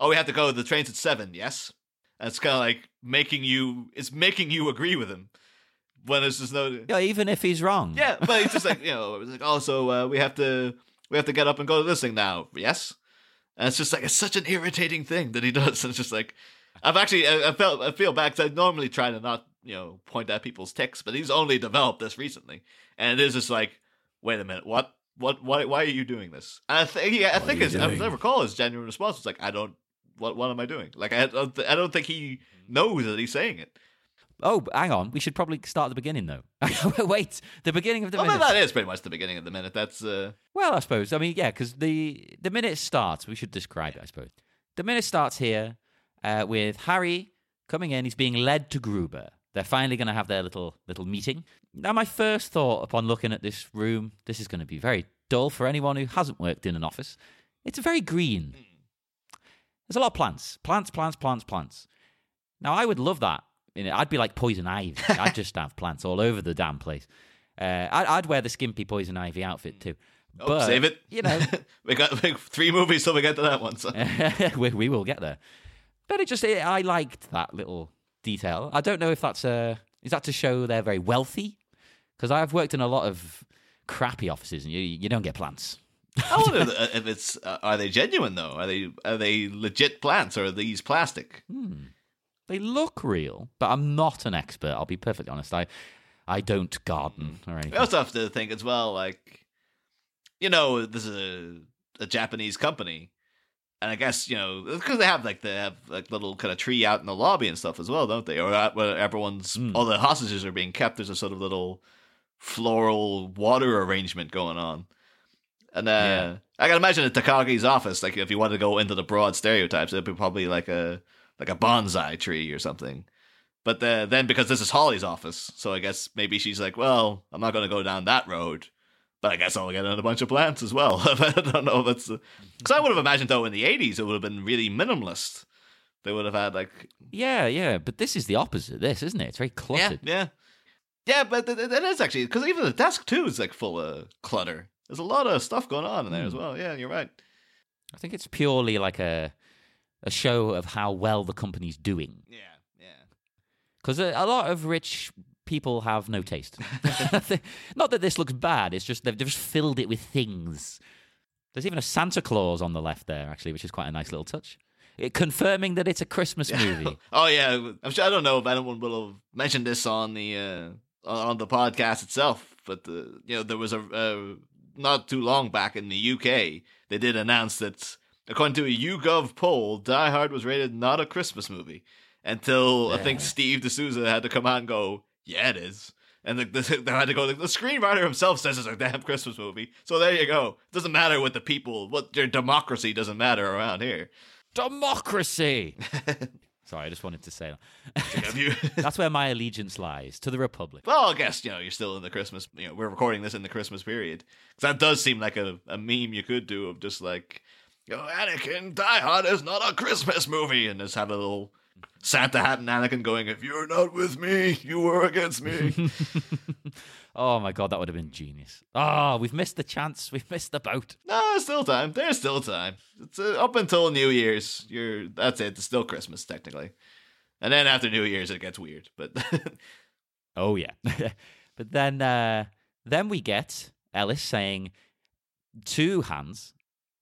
"Oh, 0.00 0.08
we 0.08 0.16
have 0.16 0.26
to 0.26 0.32
go. 0.32 0.50
The 0.50 0.64
train's 0.64 0.88
at 0.88 0.96
seven, 0.96 1.34
yes," 1.34 1.72
that's 2.18 2.38
kind 2.38 2.54
of 2.54 2.60
like 2.60 2.88
making 3.02 3.44
you. 3.44 3.90
It's 3.94 4.12
making 4.12 4.50
you 4.50 4.68
agree 4.68 4.96
with 4.96 5.08
him 5.08 5.30
when 6.06 6.22
there's 6.22 6.40
just 6.40 6.52
no. 6.52 6.84
Yeah, 6.88 6.98
even 6.98 7.28
if 7.28 7.42
he's 7.42 7.62
wrong. 7.62 7.94
Yeah, 7.96 8.16
but 8.20 8.42
it's 8.42 8.52
just 8.52 8.64
like 8.64 8.82
you 8.82 8.92
know, 8.92 9.20
it's 9.20 9.30
like 9.30 9.42
oh, 9.42 9.58
so 9.58 9.90
uh, 9.90 10.06
we 10.06 10.18
have 10.18 10.34
to 10.36 10.74
we 11.10 11.16
have 11.16 11.26
to 11.26 11.32
get 11.32 11.46
up 11.46 11.58
and 11.58 11.68
go 11.68 11.82
to 11.82 11.88
this 11.88 12.00
thing 12.00 12.14
now. 12.14 12.48
Yes, 12.54 12.94
and 13.56 13.68
it's 13.68 13.76
just 13.76 13.92
like 13.92 14.02
it's 14.02 14.14
such 14.14 14.36
an 14.36 14.44
irritating 14.46 15.04
thing 15.04 15.32
that 15.32 15.44
he 15.44 15.50
does. 15.52 15.84
It's 15.84 15.96
just 15.96 16.12
like 16.12 16.34
I've 16.82 16.96
actually 16.96 17.26
I, 17.26 17.50
I 17.50 17.52
felt 17.52 17.80
I 17.80 17.92
feel 17.92 18.12
bad 18.12 18.32
because 18.32 18.50
I 18.50 18.54
normally 18.54 18.88
try 18.88 19.10
to 19.10 19.20
not 19.20 19.46
you 19.62 19.74
know 19.74 20.00
point 20.06 20.30
at 20.30 20.42
people's 20.42 20.72
ticks, 20.72 21.02
but 21.02 21.14
he's 21.14 21.30
only 21.30 21.58
developed 21.58 22.00
this 22.00 22.18
recently, 22.18 22.62
and 22.98 23.20
it 23.20 23.24
is 23.24 23.34
just 23.34 23.50
like 23.50 23.78
wait 24.22 24.40
a 24.40 24.44
minute, 24.44 24.66
what? 24.66 24.94
What? 25.18 25.44
Why? 25.44 25.64
Why 25.66 25.82
are 25.82 25.86
you 25.86 26.04
doing 26.04 26.30
this? 26.30 26.60
And 26.68 26.78
I 26.78 26.84
think, 26.86 27.18
yeah, 27.18 27.28
I 27.34 27.38
What 27.38 27.42
think 27.42 27.60
his, 27.60 27.76
I 27.76 28.06
recall 28.06 28.42
his 28.42 28.54
genuine 28.54 28.86
response 28.86 29.18
was 29.18 29.26
like, 29.26 29.42
I 29.42 29.50
don't. 29.50 29.74
What? 30.16 30.36
What 30.36 30.50
am 30.50 30.58
I 30.60 30.66
doing? 30.66 30.90
Like, 30.94 31.12
I 31.12 31.24
I 31.24 31.74
don't 31.74 31.92
think 31.92 32.06
he 32.06 32.40
knows 32.68 33.04
that 33.04 33.18
he's 33.18 33.32
saying 33.32 33.58
it. 33.58 33.78
Oh, 34.42 34.64
hang 34.74 34.90
on. 34.92 35.10
We 35.12 35.20
should 35.20 35.34
probably 35.34 35.60
start 35.64 35.86
at 35.86 35.88
the 35.90 35.94
beginning, 35.94 36.26
though. 36.26 36.42
Wait, 37.06 37.40
the 37.64 37.72
beginning 37.72 38.04
of 38.04 38.10
the 38.10 38.18
Well, 38.18 38.26
minute. 38.26 38.40
that 38.40 38.56
is 38.56 38.72
pretty 38.72 38.86
much 38.86 39.02
the 39.02 39.10
beginning 39.10 39.38
of 39.38 39.44
the 39.44 39.50
minute. 39.50 39.72
That's 39.72 40.02
uh, 40.02 40.32
Well, 40.54 40.72
I 40.74 40.80
suppose. 40.80 41.12
I 41.12 41.18
mean, 41.18 41.34
yeah, 41.36 41.50
because 41.50 41.74
the 41.74 42.28
the 42.40 42.50
minute 42.50 42.78
starts. 42.78 43.26
We 43.26 43.34
should 43.34 43.50
describe 43.50 43.96
it. 43.96 44.00
I 44.02 44.06
suppose 44.06 44.28
the 44.76 44.82
minute 44.82 45.04
starts 45.04 45.38
here 45.38 45.76
uh, 46.24 46.44
with 46.48 46.76
Harry 46.82 47.32
coming 47.68 47.90
in. 47.92 48.04
He's 48.04 48.14
being 48.14 48.34
led 48.34 48.70
to 48.70 48.78
Gruber. 48.80 49.30
They're 49.54 49.64
finally 49.64 49.96
going 49.96 50.06
to 50.08 50.14
have 50.14 50.28
their 50.28 50.42
little 50.42 50.76
little 50.88 51.04
meeting. 51.04 51.44
Now, 51.74 51.92
my 51.92 52.04
first 52.04 52.52
thought 52.52 52.82
upon 52.82 53.06
looking 53.06 53.32
at 53.32 53.42
this 53.42 53.68
room, 53.74 54.12
this 54.26 54.40
is 54.40 54.48
going 54.48 54.60
to 54.60 54.66
be 54.66 54.78
very 54.78 55.06
dull 55.30 55.50
for 55.50 55.66
anyone 55.66 55.96
who 55.96 56.06
hasn't 56.06 56.40
worked 56.40 56.66
in 56.66 56.74
an 56.76 56.84
office. 56.84 57.16
It's 57.64 57.78
very 57.78 58.00
green. 58.00 58.54
There's 59.88 59.96
a 59.96 60.00
lot 60.00 60.08
of 60.08 60.14
plants, 60.14 60.58
plants, 60.62 60.90
plants, 60.90 61.16
plants, 61.16 61.44
plants. 61.44 61.86
Now, 62.60 62.72
I 62.74 62.84
would 62.86 62.98
love 62.98 63.20
that. 63.20 63.42
You 63.74 63.84
know, 63.84 63.94
I'd 63.96 64.08
be 64.08 64.18
like 64.18 64.34
poison 64.34 64.66
ivy. 64.66 64.96
I'd 65.08 65.34
just 65.34 65.56
have 65.56 65.74
plants 65.76 66.04
all 66.04 66.20
over 66.20 66.42
the 66.42 66.54
damn 66.54 66.78
place. 66.78 67.06
Uh, 67.60 67.88
I'd, 67.90 68.06
I'd 68.06 68.26
wear 68.26 68.40
the 68.40 68.48
skimpy 68.48 68.84
poison 68.84 69.16
ivy 69.16 69.42
outfit 69.44 69.80
too. 69.80 69.94
oh, 70.40 70.46
But, 70.46 70.66
save 70.66 70.84
it. 70.84 71.00
You 71.10 71.22
know, 71.22 71.40
we 71.84 71.94
got 71.94 72.10
three 72.38 72.70
movies 72.70 73.04
till 73.04 73.14
we 73.14 73.22
get 73.22 73.36
to 73.36 73.42
that 73.42 73.60
one. 73.60 73.76
So. 73.76 73.90
we, 74.56 74.70
we 74.70 74.88
will 74.88 75.04
get 75.04 75.20
there. 75.20 75.38
But 76.08 76.20
it 76.20 76.28
just, 76.28 76.44
it, 76.44 76.64
I 76.64 76.80
liked 76.82 77.30
that 77.30 77.54
little 77.54 77.90
detail. 78.22 78.70
I 78.72 78.80
don't 78.80 79.00
know 79.00 79.10
if 79.10 79.20
that's 79.20 79.44
uh 79.44 79.76
is 80.02 80.10
that 80.10 80.24
to 80.24 80.32
show 80.32 80.66
they're 80.66 80.82
very 80.82 80.98
wealthy? 80.98 81.56
Because 82.16 82.30
I've 82.30 82.52
worked 82.52 82.74
in 82.74 82.80
a 82.80 82.86
lot 82.86 83.06
of 83.06 83.42
crappy 83.86 84.28
offices, 84.28 84.64
and 84.64 84.72
you 84.72 84.80
you 84.80 85.08
don't 85.08 85.22
get 85.22 85.34
plants. 85.34 85.78
I 86.30 86.36
wonder 86.36 86.72
if- 86.72 86.94
if 86.96 87.06
it's 87.06 87.38
uh, 87.42 87.58
are 87.62 87.76
they 87.76 87.88
genuine 87.88 88.34
though? 88.34 88.52
Are 88.56 88.66
they 88.66 88.90
are 89.04 89.16
they 89.16 89.48
legit 89.50 90.00
plants 90.02 90.36
or 90.36 90.44
are 90.46 90.50
these 90.50 90.80
plastic? 90.82 91.42
Hmm. 91.50 91.72
They 92.52 92.58
look 92.58 93.02
real, 93.02 93.48
but 93.58 93.70
I'm 93.70 93.94
not 93.96 94.26
an 94.26 94.34
expert. 94.34 94.72
I'll 94.72 94.84
be 94.84 94.96
perfectly 94.98 95.30
honest. 95.30 95.54
I 95.54 95.66
I 96.28 96.40
don't 96.42 96.84
garden 96.84 97.38
or 97.46 97.54
We 97.54 97.60
anything. 97.62 97.78
also 97.78 97.96
have 97.98 98.12
to 98.12 98.28
think 98.28 98.52
as 98.52 98.62
well, 98.62 98.92
like 98.92 99.46
you 100.38 100.50
know, 100.50 100.84
this 100.84 101.06
is 101.06 101.16
a, 101.16 102.02
a 102.02 102.06
Japanese 102.06 102.56
company, 102.58 103.10
and 103.80 103.90
I 103.90 103.94
guess 103.96 104.28
you 104.28 104.36
know 104.36 104.64
because 104.64 104.98
they 104.98 105.06
have 105.06 105.24
like 105.24 105.40
they 105.40 105.54
have 105.54 105.76
like 105.88 106.10
little 106.10 106.36
kind 106.36 106.52
of 106.52 106.58
tree 106.58 106.84
out 106.84 107.00
in 107.00 107.06
the 107.06 107.14
lobby 107.14 107.48
and 107.48 107.56
stuff 107.56 107.80
as 107.80 107.88
well, 107.90 108.06
don't 108.06 108.26
they? 108.26 108.38
Or 108.38 108.50
that 108.50 108.76
where 108.76 108.98
everyone's 108.98 109.56
Mm. 109.56 109.72
all 109.74 109.86
the 109.86 109.96
hostages 109.98 110.44
are 110.44 110.52
being 110.52 110.72
kept. 110.72 110.96
There's 110.96 111.08
a 111.10 111.16
sort 111.16 111.32
of 111.32 111.40
little 111.40 111.82
floral 112.38 113.28
water 113.28 113.80
arrangement 113.82 114.30
going 114.30 114.58
on. 114.58 114.86
And 115.72 115.88
uh, 115.88 115.92
Yeah. 115.92 116.36
I 116.58 116.68
can 116.68 116.76
imagine 116.76 117.04
at 117.04 117.14
Takagi's 117.14 117.64
office, 117.64 118.02
like 118.02 118.16
if 118.18 118.30
you 118.30 118.38
wanted 118.38 118.54
to 118.54 118.58
go 118.58 118.78
into 118.78 118.94
the 118.94 119.02
broad 119.02 119.36
stereotypes, 119.36 119.92
it'd 119.92 120.04
be 120.04 120.12
probably 120.12 120.46
like 120.46 120.68
a 120.68 121.00
like 121.38 121.48
a 121.48 121.56
bonsai 121.56 122.18
tree 122.18 122.52
or 122.52 122.58
something. 122.58 123.04
But 123.64 123.78
the, 123.80 124.06
then 124.10 124.26
because 124.26 124.48
this 124.48 124.60
is 124.60 124.70
Holly's 124.70 125.04
office, 125.04 125.50
so 125.54 125.72
I 125.72 125.78
guess 125.78 126.08
maybe 126.16 126.38
she's 126.38 126.60
like, 126.60 126.76
well, 126.76 127.24
I'm 127.32 127.40
not 127.40 127.52
going 127.52 127.68
to 127.68 127.74
go 127.74 127.82
down 127.82 128.06
that 128.06 128.26
road, 128.26 128.66
but 129.20 129.30
I 129.32 129.36
guess 129.36 129.56
I'll 129.56 129.70
get 129.70 129.84
in 129.84 129.98
a 129.98 130.02
bunch 130.02 130.20
of 130.20 130.28
plants 130.28 130.62
as 130.64 130.74
well. 130.74 131.00
I 131.04 131.30
don't 131.52 131.64
know 131.64 131.80
if 131.80 131.86
that's 131.86 132.08
because 132.08 132.70
I 132.76 132.80
would 132.80 132.88
have 132.90 132.98
imagined 132.98 133.30
though 133.30 133.44
in 133.44 133.52
the 133.52 133.62
80s 133.64 133.98
it 133.98 134.04
would 134.04 134.14
have 134.14 134.22
been 134.22 134.44
really 134.44 134.68
minimalist. 134.68 135.44
They 136.04 136.10
would 136.12 136.24
have 136.24 136.34
had 136.34 136.54
like 136.54 136.88
Yeah, 137.12 137.46
yeah, 137.46 137.78
but 137.78 137.98
this 137.98 138.16
is 138.16 138.26
the 138.26 138.34
opposite. 138.34 138.74
of 138.76 138.80
This 138.80 139.02
isn't 139.04 139.20
it? 139.20 139.28
It's 139.28 139.38
very 139.38 139.50
cluttered. 139.50 140.00
yeah, 140.02 140.28
yeah, 141.06 141.22
but 141.22 141.46
th- 141.46 141.56
th- 141.56 141.70
that 141.70 141.84
is 141.84 142.00
actually 142.00 142.26
because 142.26 142.44
even 142.46 142.64
the 142.64 142.72
desk 142.72 143.06
too 143.06 143.26
is 143.26 143.38
like 143.38 143.52
full 143.52 143.78
of 143.80 144.08
clutter. 144.22 144.70
There's 144.88 144.98
a 144.98 145.04
lot 145.04 145.28
of 145.28 145.40
stuff 145.42 145.68
going 145.68 145.84
on 145.86 146.06
in 146.06 146.12
there 146.12 146.24
as 146.24 146.32
Hmm. 146.32 146.38
well. 146.40 146.58
Yeah, 146.58 146.74
you're 146.74 146.88
right. 146.88 147.08
I 147.94 147.96
think 147.98 148.12
it's 148.12 148.26
purely 148.26 148.78
like 148.78 148.98
a 148.98 149.32
a 150.02 150.10
show 150.10 150.50
of 150.50 150.66
how 150.66 150.92
well 150.92 151.24
the 151.24 151.32
company's 151.32 151.76
doing. 151.76 152.22
Yeah, 152.28 152.38
yeah. 152.80 152.86
Because 153.80 153.98
a, 153.98 154.12
a 154.14 154.26
lot 154.26 154.50
of 154.50 154.64
rich 154.66 155.12
people 155.44 155.82
have 155.82 156.08
no 156.08 156.22
taste. 156.22 156.58
Not 157.76 157.90
that 157.90 158.00
this 158.00 158.18
looks 158.18 158.32
bad. 158.32 158.74
It's 158.74 158.84
just 158.84 159.04
they've 159.04 159.16
just 159.16 159.38
filled 159.38 159.78
it 159.78 159.88
with 159.88 160.00
things. 160.00 160.80
There's 161.52 161.66
even 161.66 161.78
a 161.78 161.82
Santa 161.82 162.22
Claus 162.22 162.62
on 162.62 162.72
the 162.72 162.82
left 162.82 163.06
there, 163.06 163.28
actually, 163.28 163.52
which 163.52 163.64
is 163.64 163.70
quite 163.70 163.86
a 163.86 163.92
nice 163.92 164.10
little 164.10 164.24
touch. 164.24 164.58
It, 164.98 165.14
confirming 165.14 165.74
that 165.74 165.88
it's 165.88 166.00
a 166.00 166.06
Christmas 166.06 166.52
movie. 166.64 166.96
oh 167.12 167.26
yeah, 167.26 167.72
I'm 167.82 167.90
sure. 167.90 168.04
I 168.04 168.10
don't 168.10 168.24
know 168.24 168.38
if 168.38 168.46
anyone 168.46 168.80
will 168.80 169.06
have 169.06 169.16
mentioned 169.34 169.66
this 169.66 169.86
on 169.86 170.14
the 170.14 170.36
uh, 170.36 170.68
on 171.08 171.38
the 171.38 171.46
podcast 171.46 172.02
itself, 172.02 172.56
but 172.66 172.84
the, 172.84 173.20
you 173.24 173.36
know 173.36 173.42
there 173.42 173.58
was 173.58 173.72
a 173.72 173.80
uh, 173.80 174.34
not 174.76 175.08
too 175.08 175.20
long 175.20 175.50
back 175.50 175.76
in 175.76 175.88
the 175.88 176.12
UK 176.12 176.62
they 176.92 176.98
did 176.98 177.16
announce 177.16 177.56
that 177.56 177.96
according 178.28 178.54
to 178.54 178.64
a 178.64 178.68
YouGov 178.76 179.34
poll, 179.34 179.78
Die 179.78 180.10
Hard 180.10 180.32
was 180.32 180.44
rated 180.44 180.74
not 180.74 181.00
a 181.00 181.06
Christmas 181.06 181.48
movie 181.50 181.84
until 182.24 182.92
I 182.92 182.98
think 182.98 183.20
Yeah. 183.20 183.26
Steve 183.26 183.60
de 183.62 183.70
Souza 183.70 184.08
had 184.08 184.22
to 184.22 184.28
come 184.28 184.46
out 184.46 184.58
and 184.58 184.68
go, 184.68 185.04
yeah, 185.24 185.48
it 185.50 185.56
is. 185.56 185.92
And 186.24 186.38
the, 186.38 186.44
the, 186.60 186.76
they 186.76 186.92
had 186.92 187.06
to 187.08 187.14
go. 187.14 187.26
The 187.26 187.44
screenwriter 187.46 188.02
himself 188.02 188.38
says 188.38 188.56
it's 188.58 188.66
a 188.68 188.76
damn 188.76 189.02
Christmas 189.02 189.38
movie. 189.38 189.70
So 189.84 189.98
there 189.98 190.14
you 190.14 190.26
go. 190.26 190.58
It 190.70 190.74
doesn't 190.74 190.92
matter 190.92 191.20
what 191.20 191.34
the 191.34 191.40
people, 191.40 191.88
what 191.90 192.14
your 192.16 192.26
democracy 192.28 192.92
doesn't 192.92 193.16
matter 193.18 193.44
around 193.54 193.82
here. 193.82 194.10
Democracy! 194.54 195.76
Sorry, 196.64 196.86
I 196.86 196.88
just 196.90 197.02
wanted 197.02 197.22
to 197.24 197.30
say 197.30 197.52
that. 197.94 198.72
That's 198.76 198.96
where 198.96 199.10
my 199.10 199.28
allegiance 199.28 199.78
lies 199.78 200.20
to 200.20 200.30
the 200.30 200.38
Republic. 200.38 200.86
Well, 200.86 201.06
I 201.10 201.14
guess 201.14 201.44
you 201.44 201.50
know 201.50 201.58
you're 201.58 201.70
still 201.70 201.96
in 201.96 202.02
the 202.02 202.10
Christmas. 202.10 202.48
You 202.54 202.68
know, 202.68 202.74
we're 202.74 202.88
recording 202.88 203.22
this 203.22 203.34
in 203.34 203.42
the 203.42 203.48
Christmas 203.48 203.82
period 203.82 204.24
because 204.54 204.70
that 204.72 204.78
does 204.78 205.02
seem 205.02 205.18
like 205.18 205.36
a, 205.36 205.58
a 205.66 205.76
meme 205.76 206.12
you 206.14 206.22
could 206.22 206.46
do 206.46 206.68
of 206.68 206.80
just 206.80 207.00
like, 207.02 207.42
know, 207.88 208.06
Anakin, 208.10 208.74
Die 208.74 209.00
Hard 209.00 209.26
is 209.26 209.42
not 209.42 209.68
a 209.68 209.74
Christmas 209.74 210.28
movie, 210.28 210.68
and 210.68 210.80
just 210.80 210.94
have 210.94 211.10
a 211.10 211.16
little 211.16 211.52
Santa 212.02 212.38
hat 212.38 212.58
and 212.58 212.68
Anakin 212.68 213.02
going, 213.02 213.28
"If 213.28 213.42
you're 213.42 213.66
not 213.66 213.92
with 213.92 214.18
me, 214.18 214.58
you 214.62 214.86
are 214.88 215.04
against 215.04 215.42
me." 215.42 215.90
oh 217.16 217.40
my 217.40 217.52
god, 217.52 217.70
that 217.70 217.78
would 217.78 217.88
have 217.88 217.96
been 217.96 218.10
genius. 218.10 218.62
Oh, 218.74 219.16
we've 219.16 219.32
missed 219.32 219.56
the 219.56 219.64
chance. 219.64 220.10
We've 220.12 220.30
missed 220.30 220.52
the 220.52 220.60
boat. 220.60 220.96
no, 221.06 221.20
there's 221.30 221.44
still 221.44 221.64
time. 221.64 221.92
There's 221.92 222.18
still 222.18 222.40
time. 222.40 222.76
It's 223.02 223.18
uh, 223.18 223.42
up 223.42 223.56
until 223.56 223.90
New 223.90 224.08
Year's. 224.08 224.66
You're 224.68 225.08
that's 225.08 225.40
it. 225.40 225.54
It's 225.58 225.64
still 225.64 225.84
Christmas 225.84 226.24
technically, 226.24 226.70
and 227.40 227.52
then 227.52 227.66
after 227.66 227.90
New 227.90 228.04
Year's 228.04 228.30
it 228.30 228.40
gets 228.40 228.58
weird. 228.58 228.88
But 228.96 229.12
Oh 230.36 230.56
yeah. 230.56 230.72
but 231.56 231.72
then 231.72 232.00
uh 232.00 232.44
then 232.84 233.08
we 233.08 233.20
get 233.20 233.70
Ellis 233.94 234.22
saying 234.22 234.70
to 235.66 236.02
Hans, 236.02 236.54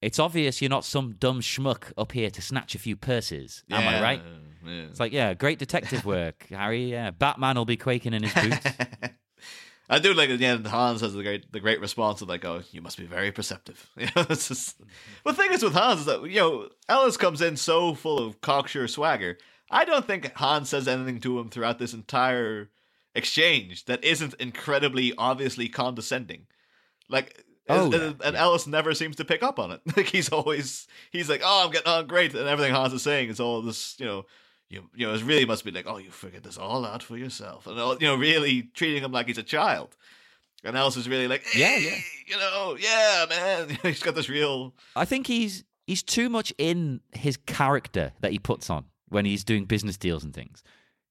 It's 0.03 0.19
obvious 0.19 0.63
you're 0.63 0.71
not 0.71 0.85
some 0.85 1.13
dumb 1.13 1.41
schmuck 1.41 1.93
up 1.99 2.13
here 2.13 2.31
to 2.31 2.41
snatch 2.41 2.75
a 2.75 2.79
few 2.79 2.97
purses. 2.97 3.65
Am 3.71 3.87
I 3.87 4.03
right? 4.03 4.23
yeah. 4.67 4.73
It's 4.85 5.01
like, 5.01 5.13
yeah, 5.13 5.35
great 5.35 5.59
detective 5.59 6.05
work, 6.05 6.47
Harry. 6.51 6.91
Yeah. 6.91 7.11
Batman 7.11 7.57
will 7.57 7.67
be 7.67 7.77
quaking 7.77 8.15
in 8.15 8.23
his 8.23 8.33
boots. 8.35 8.67
I 9.91 9.99
do 9.99 10.15
like 10.15 10.31
at 10.31 10.39
the 10.39 10.47
end. 10.47 10.67
Hans 10.69 11.01
has 11.01 11.15
the 11.15 11.23
great 11.25 11.51
the 11.53 11.59
great 11.59 11.81
response 11.81 12.23
of 12.23 12.29
like, 12.29 12.45
"Oh, 12.45 12.63
you 12.71 12.81
must 12.81 12.97
be 12.97 13.07
very 13.07 13.33
perceptive." 13.33 13.91
You 13.99 14.07
know, 14.15 14.25
it's 14.31 14.47
just. 14.47 14.81
The 15.25 15.33
thing 15.35 15.53
is 15.53 15.65
with 15.65 15.73
Hans 15.73 16.01
is 16.01 16.07
that 16.07 16.23
you 16.23 16.37
know 16.37 16.69
Ellis 16.89 17.17
comes 17.17 17.43
in 17.43 17.57
so 17.57 17.95
full 17.95 18.19
of 18.21 18.41
cocksure 18.41 18.87
swagger. 18.87 19.37
I 19.69 19.85
don't 19.85 20.07
think 20.07 20.33
Hans 20.37 20.69
says 20.69 20.87
anything 20.87 21.19
to 21.23 21.41
him 21.41 21.49
throughout 21.49 21.81
this 21.81 21.93
entire 21.93 22.71
exchange 23.17 23.87
that 23.87 24.05
isn't 24.05 24.35
incredibly 24.35 25.13
obviously 25.19 25.69
condescending. 25.69 26.47
Like. 27.09 27.45
Oh, 27.71 27.85
and, 27.85 27.93
yeah, 27.93 27.99
and- 28.25 28.35
yeah. 28.35 28.41
Ellis 28.43 28.67
never 28.67 28.95
seems 28.95 29.17
to 29.17 29.25
pick 29.25 29.43
up 29.43 29.59
on 29.59 29.71
it. 29.73 29.81
Like 29.97 30.07
he's 30.07 30.29
always 30.31 30.87
he's 31.11 31.29
like, 31.29 31.43
"Oh, 31.45 31.65
I'm 31.67 31.73
getting 31.73 31.93
on 31.93 32.07
great," 32.07 32.35
and 32.35 32.49
everything 32.49 32.75
Hans 32.75 32.93
is 32.93 33.03
saying 33.03 33.29
is 33.31 33.41
all 33.41 33.63
this, 33.63 33.97
you 33.99 34.07
know, 34.07 34.27
you 34.69 34.89
you 34.95 35.07
know, 35.07 35.15
it 35.15 35.23
really 35.25 35.45
must 35.47 35.65
be 35.65 35.71
like, 35.71 35.87
oh, 35.89 35.99
you 35.99 36.11
figured 36.11 36.43
this 36.45 36.59
all 36.59 36.85
out 36.87 37.03
for 37.03 37.17
yourself, 37.17 37.67
and 37.67 37.79
all, 37.79 37.97
you 37.99 38.07
know, 38.07 38.17
really 38.17 38.63
treating 38.75 39.03
him 39.03 39.13
like 39.13 39.27
he's 39.27 39.39
a 39.39 39.43
child. 39.43 39.97
And 40.63 40.77
Ellis 40.77 40.97
is 40.99 41.09
really 41.09 41.27
like, 41.27 41.43
Yeah, 41.57 41.77
yeah. 41.79 41.97
you 42.27 42.37
know, 42.37 42.77
yeah, 42.79 43.25
man. 43.31 43.79
he's 43.83 44.03
got 44.03 44.15
this 44.15 44.29
real, 44.29 44.75
I 44.95 45.05
think 45.07 45.27
he's 45.27 45.65
he's 45.87 46.03
too 46.03 46.29
much 46.29 46.53
in 46.59 47.01
his 47.13 47.37
character 47.39 48.13
that 48.21 48.33
he 48.33 48.39
puts 48.39 48.69
on 48.71 48.85
when 49.09 49.25
he's 49.25 49.43
doing 49.43 49.65
business 49.65 49.97
deals 49.97 50.23
and 50.23 50.33
things. 50.35 50.63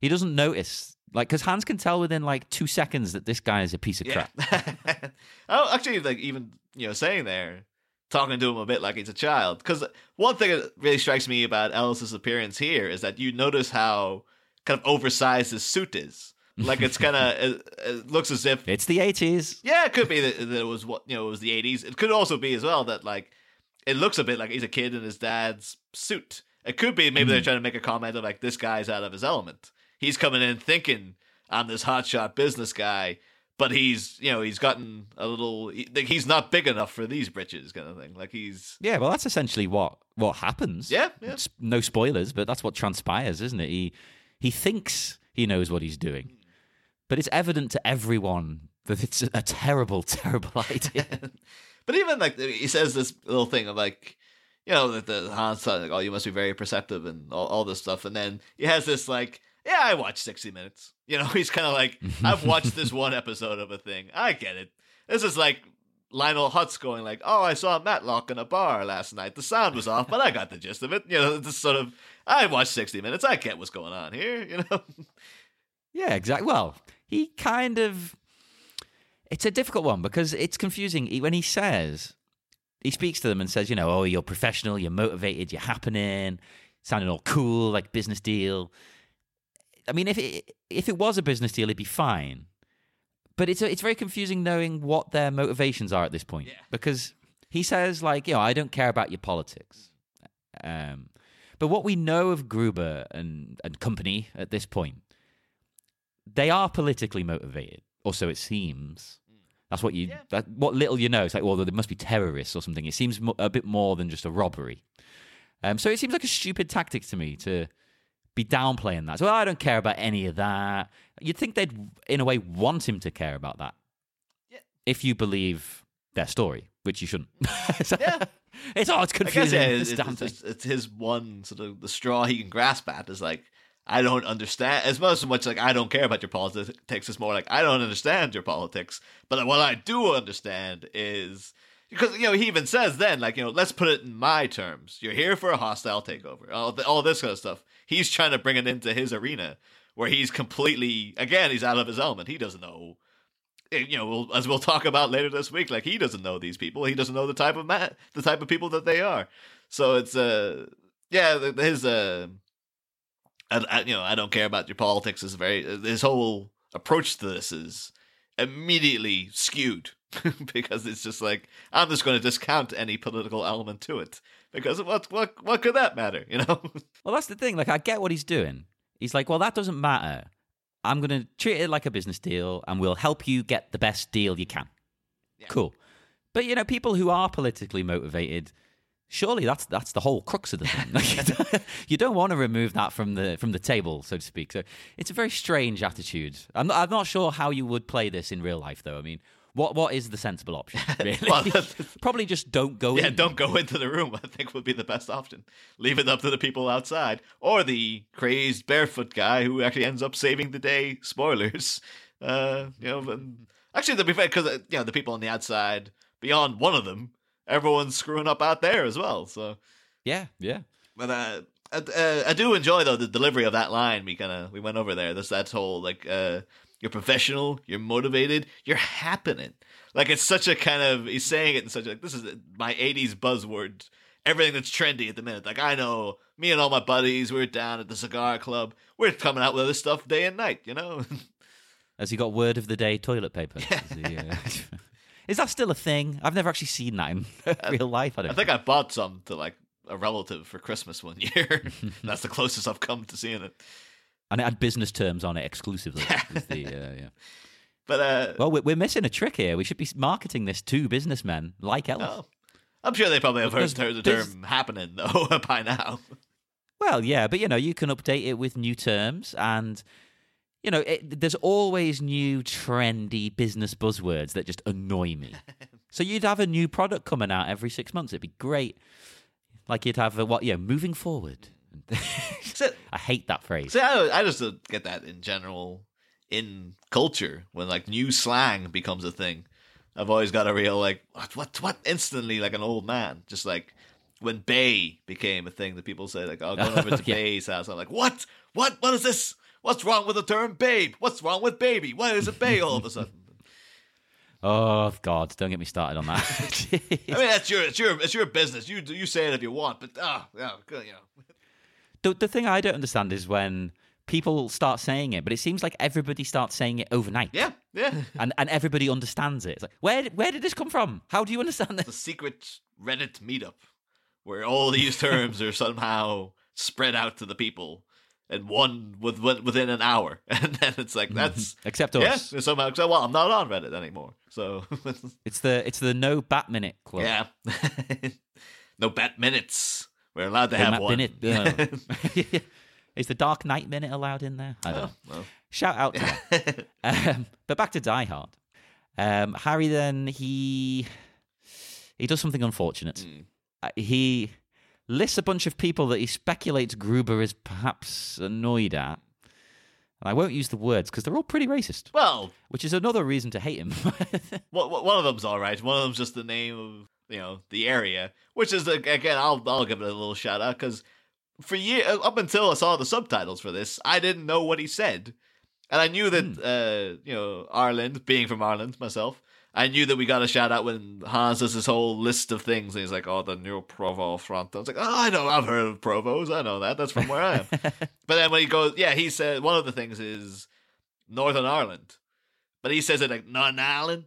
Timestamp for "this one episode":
62.75-63.59